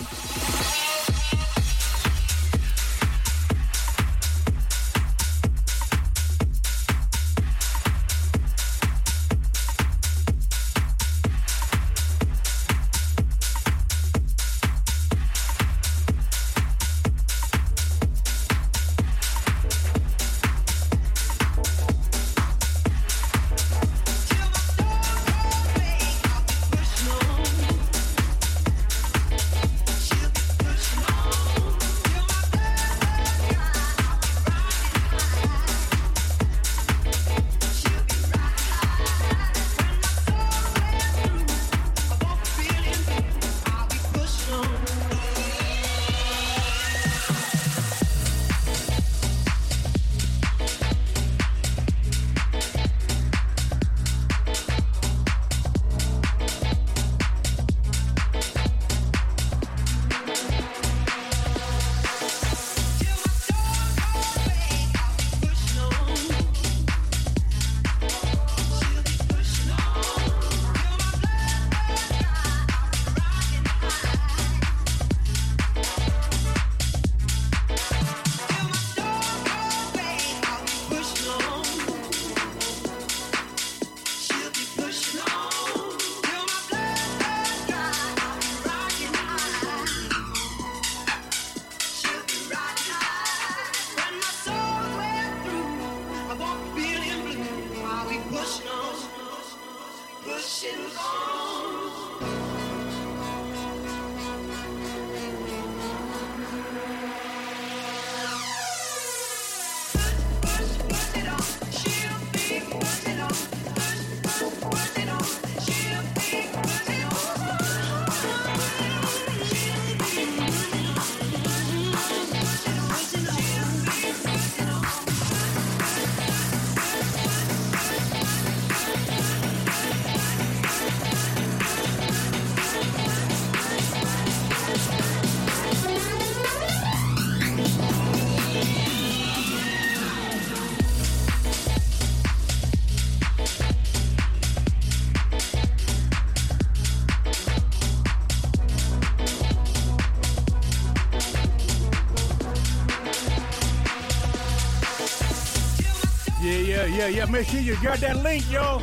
[157.04, 157.24] Yeah, yeah.
[157.26, 158.80] Make sure you grab that link, yo.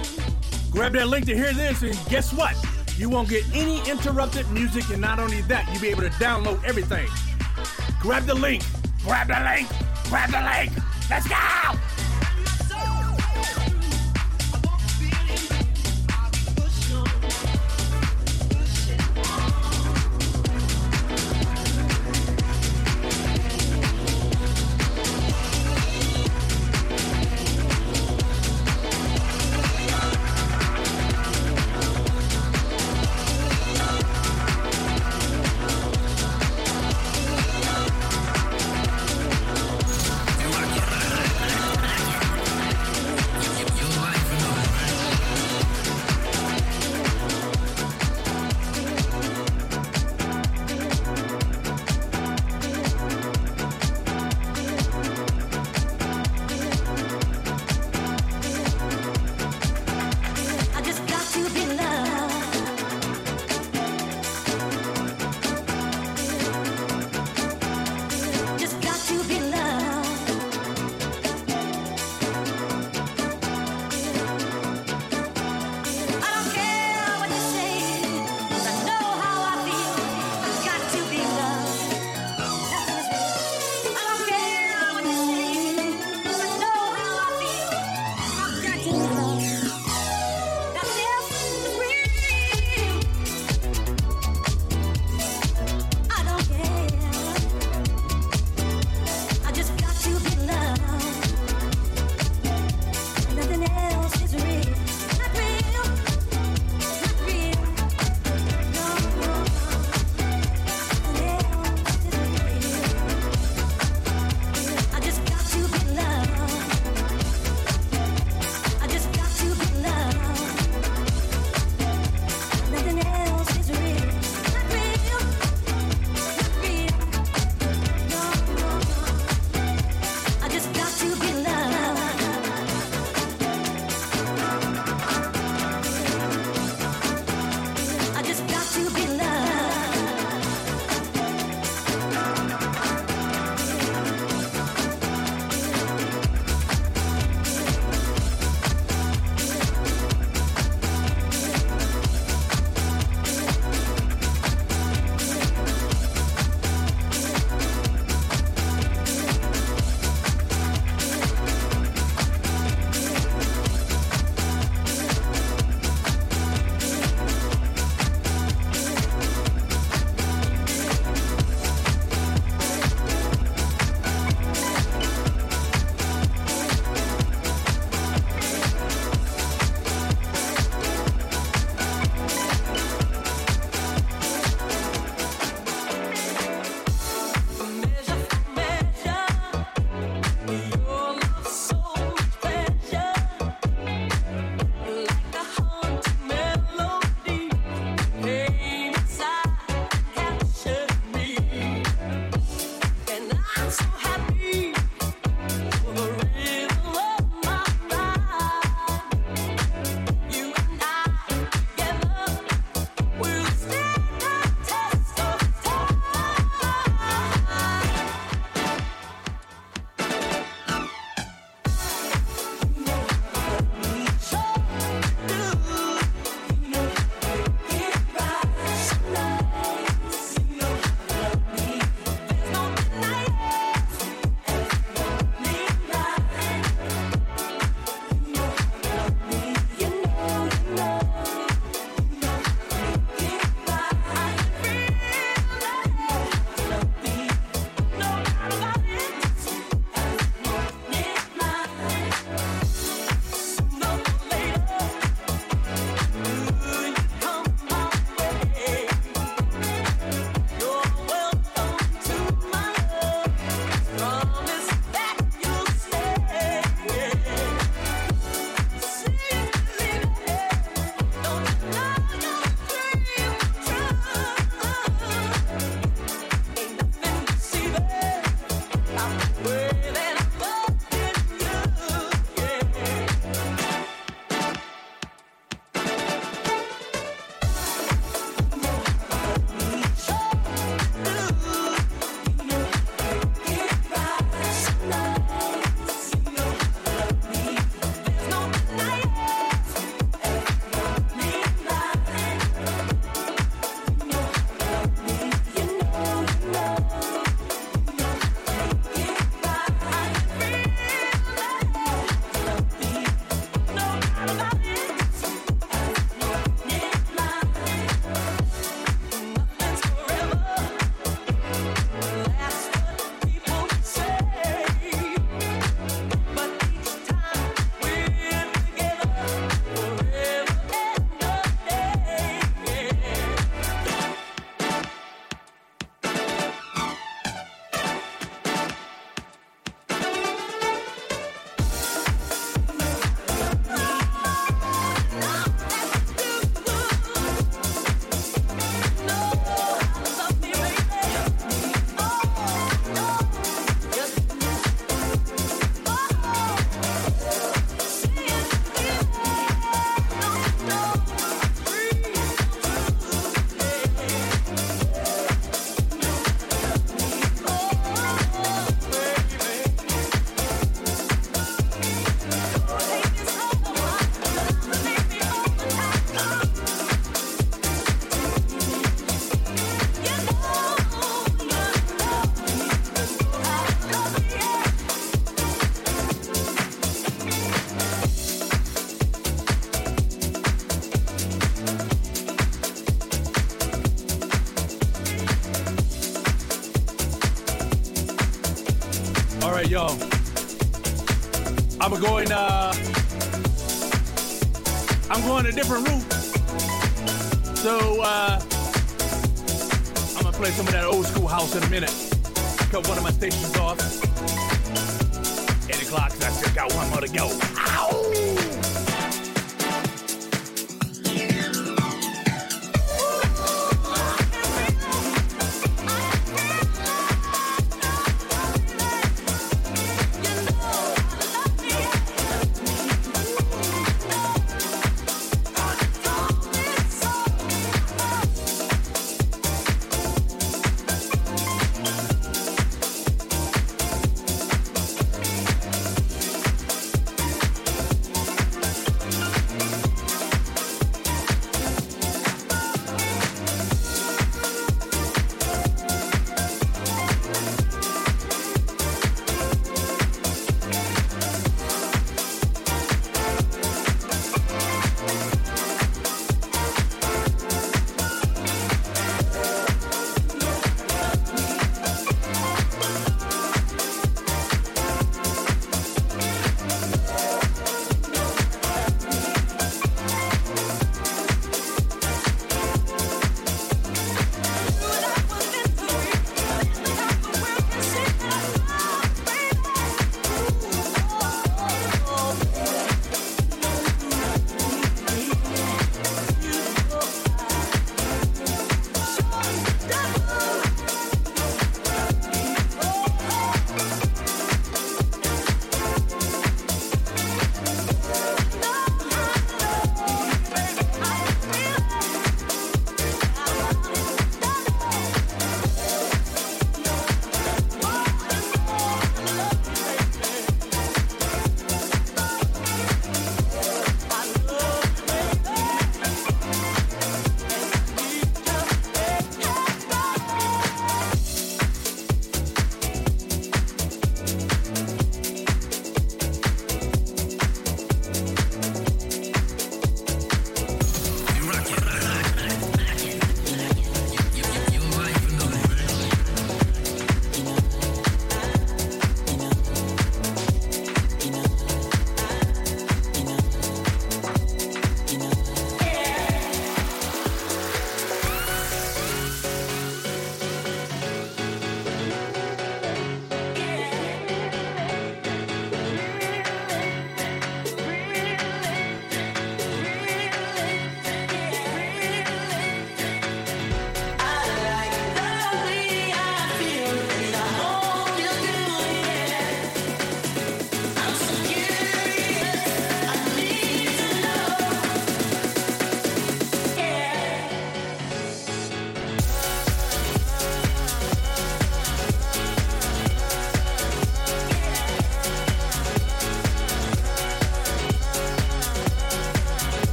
[0.69, 2.55] Grab that link to hear this, and guess what?
[2.95, 6.63] You won't get any interrupted music, and not only that, you'll be able to download
[6.63, 7.07] everything.
[7.99, 8.63] Grab the link.
[9.03, 9.67] Grab the link.
[10.07, 10.71] Grab the link.
[11.09, 11.60] Let's go.
[405.61, 406.13] Different route.
[407.57, 408.41] So uh,
[410.17, 411.93] I'm gonna play some of that old school house in a minute.
[412.71, 413.77] Cut one of my stations off.
[415.69, 416.13] Eight o'clock.
[416.13, 417.50] I still got one more to go.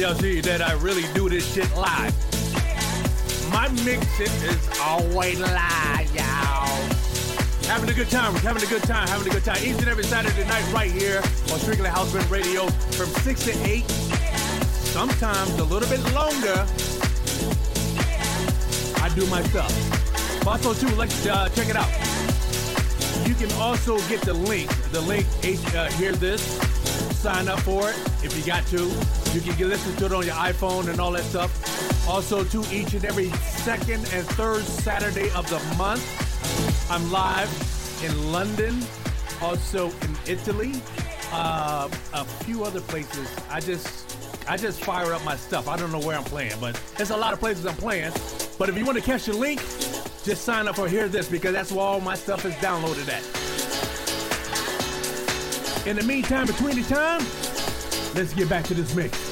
[0.00, 2.14] Y'all see that I really do this shit live.
[3.52, 6.80] My mixing is always live, y'all.
[7.68, 9.58] Having a good time, having a good time, having a good time.
[9.62, 11.18] Each and every Saturday night right here
[11.52, 12.66] on Strictly House Band Radio
[12.96, 13.84] from 6 to 8.
[13.90, 16.64] Sometimes a little bit longer.
[19.02, 20.46] I do my stuff.
[20.46, 21.90] Also, too, let's uh, check it out.
[23.28, 24.70] You can also get the link.
[24.92, 25.26] The link,
[25.74, 26.40] uh, hear this,
[27.20, 29.19] sign up for it if you got to.
[29.32, 32.08] You can listen to it on your iPhone and all that stuff.
[32.08, 37.48] Also, to each and every second and third Saturday of the month, I'm live
[38.04, 38.82] in London,
[39.40, 40.82] also in Italy,
[41.32, 43.28] uh, a few other places.
[43.48, 45.68] I just, I just fire up my stuff.
[45.68, 48.12] I don't know where I'm playing, but there's a lot of places I'm playing.
[48.58, 49.60] But if you want to catch the link,
[50.24, 53.22] just sign up for Hear This because that's where all my stuff is downloaded at.
[55.86, 57.22] In the meantime, between the time,
[58.20, 59.29] let's get back to this mix.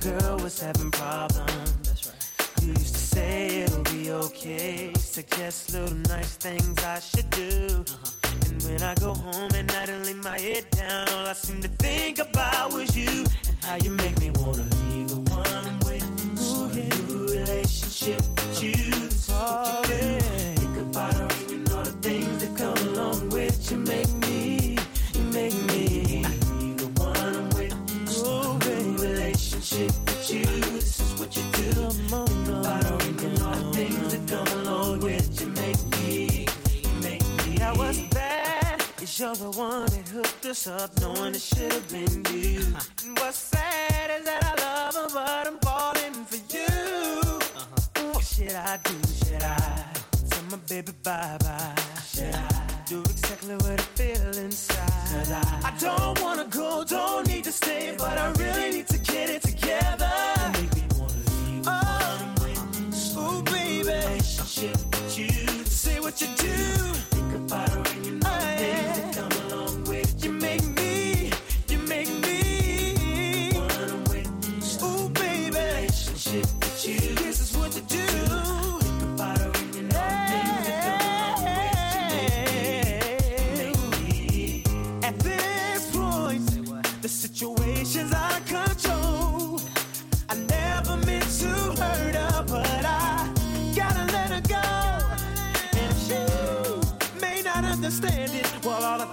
[0.00, 0.89] girl was having
[40.66, 42.60] what's up knowing it should have been you.
[42.60, 42.80] Uh-huh.
[43.04, 47.40] And what's sad is that I love her, but I'm falling for you.
[47.56, 48.12] Uh-huh.
[48.12, 48.94] What should I do?
[49.24, 49.86] Should I
[50.28, 51.74] tell my baby bye bye?
[52.04, 52.49] Should I?
[98.62, 99.09] Well, all the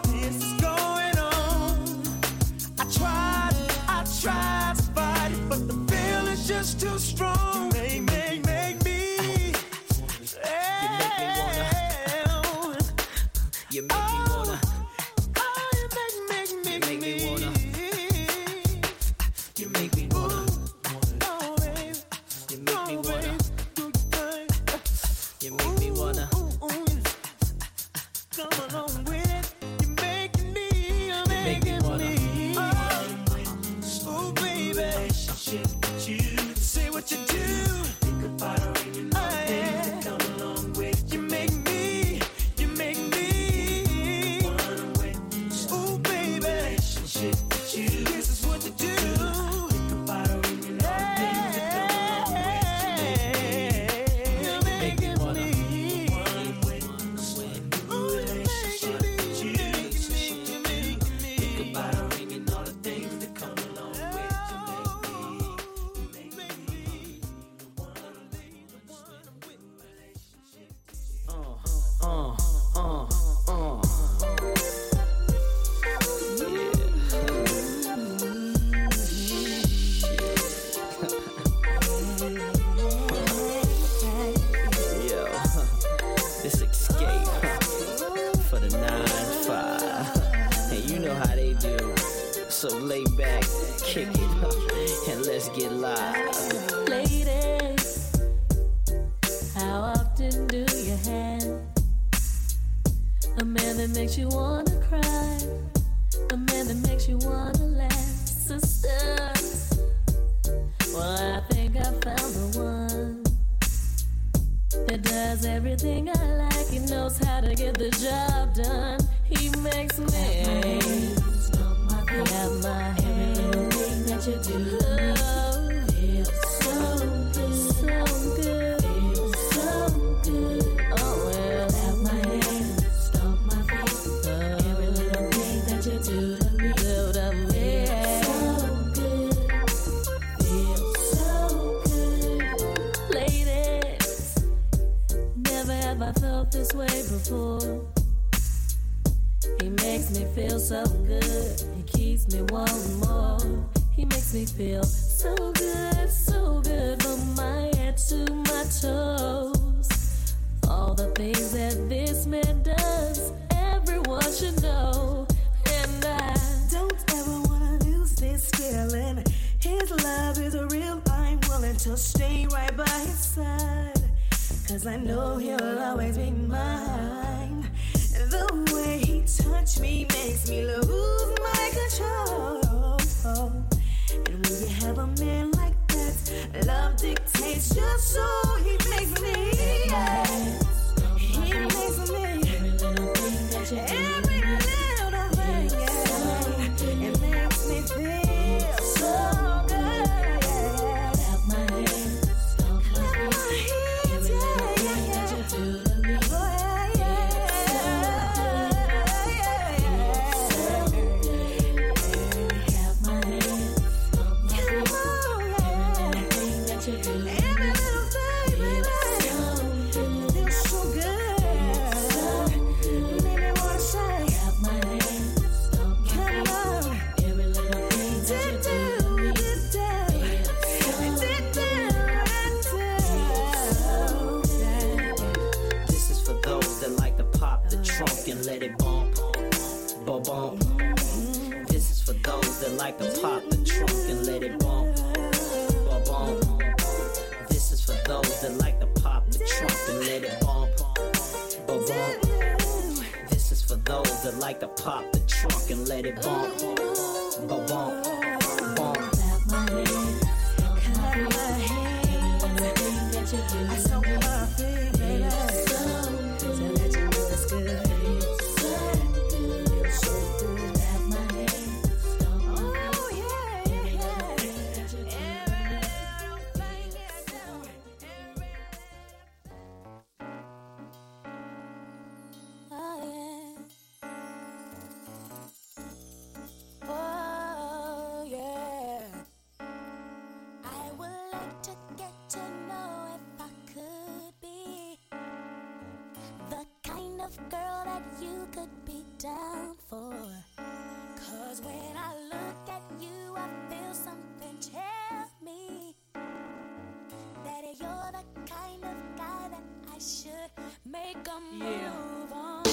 [308.34, 309.64] the kind of guy that
[309.94, 310.52] I should
[310.86, 311.92] make a Yeah.
[311.92, 312.64] move on.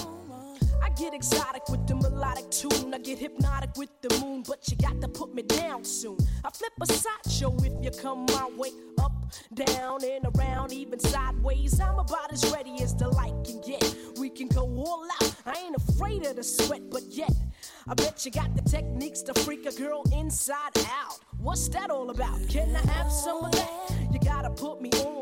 [0.82, 2.92] I get exotic with the melodic tune.
[2.94, 6.18] I get hypnotic with the moon, but you got to put me down soon.
[6.44, 8.70] I flip a sideshow if you come my way.
[8.98, 9.12] Up,
[9.54, 11.80] down, and around, even sideways.
[11.80, 13.82] I'm about as ready as the light can get.
[14.18, 15.34] We can go all out.
[15.46, 17.32] I ain't afraid of the sweat, but yet.
[17.88, 21.18] I bet you got the techniques to freak a girl inside out.
[21.38, 22.38] What's that all about?
[22.48, 23.90] Can I have some of that?
[24.12, 25.13] You gotta put me on.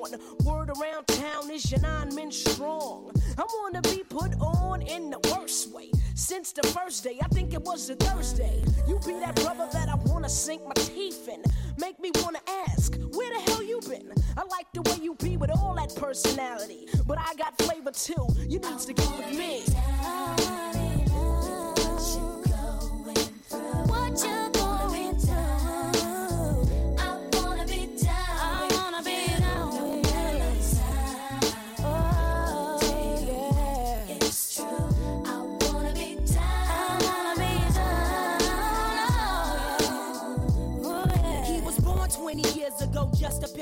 [0.44, 3.12] Word around town is your nine men strong.
[3.38, 5.90] I wanna be put on in the worst way.
[6.14, 8.64] Since the first day, I think it was a Thursday.
[8.88, 11.42] You be that brother that I wanna sink my teeth in.
[11.78, 14.12] Make me wanna ask, where the hell you been?
[14.36, 16.88] I like the way you be with all that personality.
[17.06, 18.26] But I got flavor too.
[18.38, 19.62] You need to get with me.
[23.86, 24.61] What you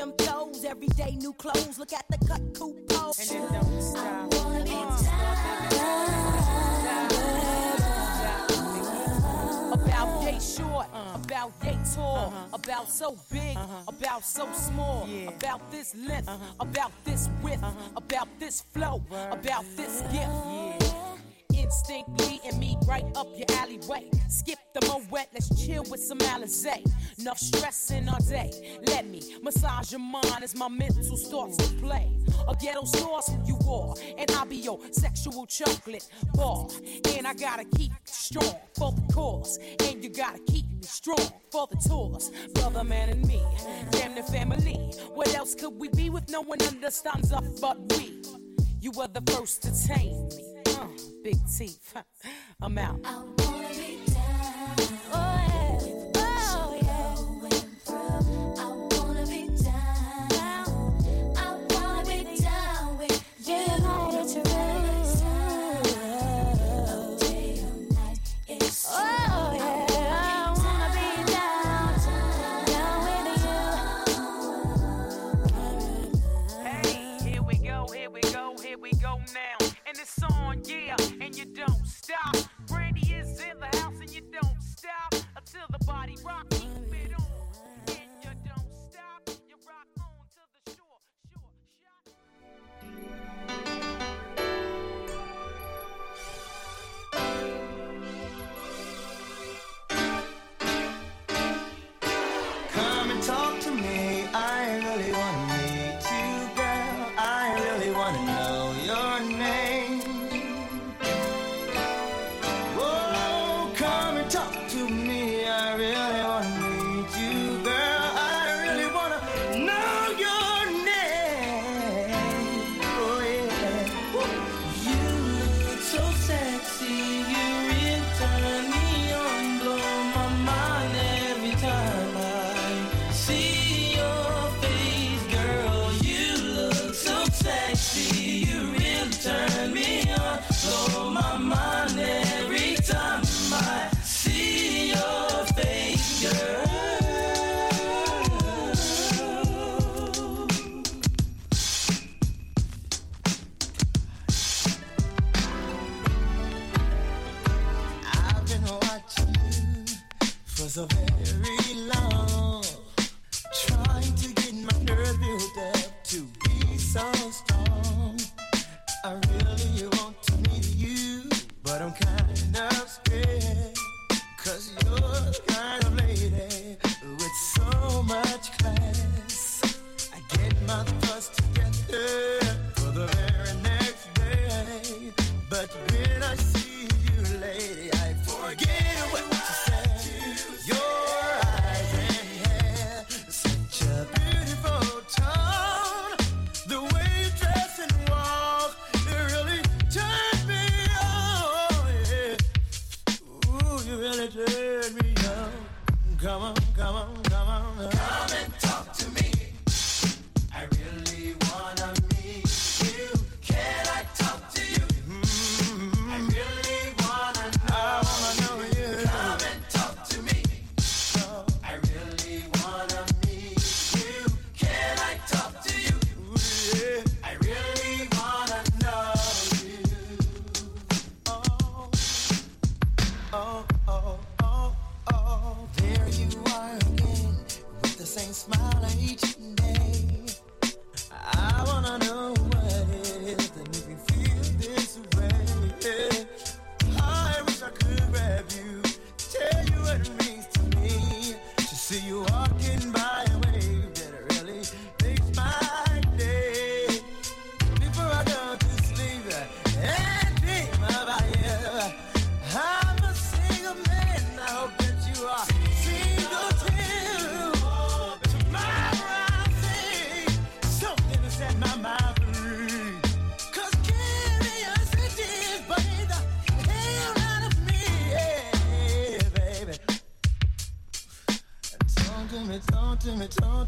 [0.00, 0.64] pimp toes.
[0.64, 1.78] Every day new clothes.
[1.78, 2.40] Look at the cut.
[2.40, 4.34] And it don't stop.
[4.34, 5.40] Wanna be down.
[9.72, 11.18] About yay short, uh.
[11.22, 12.56] about yay tall, uh-huh.
[12.56, 13.82] about so big, uh-huh.
[13.88, 16.44] about so small, about this length, uh-huh.
[16.60, 17.64] about this width,
[17.96, 20.90] about this flow, about this gift.
[21.60, 24.08] Instantly and me right up your alleyway.
[24.28, 26.82] Skip the Moët, let's chill with some Alizé.
[27.18, 28.78] Enough stress in our day.
[28.86, 32.10] Let me massage your mind as my mental starts to play.
[32.48, 36.66] A ghetto sauce you are, and I'll be your sexual chocolate bar.
[37.14, 41.66] And I gotta keep strong for the cause, and you gotta keep me strong for
[41.70, 42.30] the tours.
[42.54, 43.42] Brother, man, and me,
[43.90, 44.76] damn the family.
[45.12, 48.22] What else could we be with no one understands us but we?
[48.80, 50.59] You were the first to tame me.
[51.22, 51.94] Big teeth.
[52.62, 53.00] I'm out.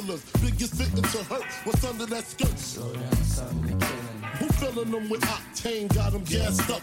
[0.00, 1.44] hustlers, biggest victim to hurt.
[1.64, 2.58] What's under that skirt?
[2.58, 3.80] Slow down, son,
[4.38, 5.94] Who filling them with octane?
[5.94, 6.82] Got them gassed up.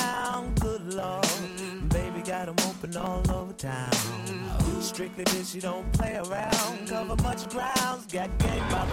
[4.93, 6.85] Strictly bitch, you don't play around.
[6.89, 8.89] Cover much grounds, got game by the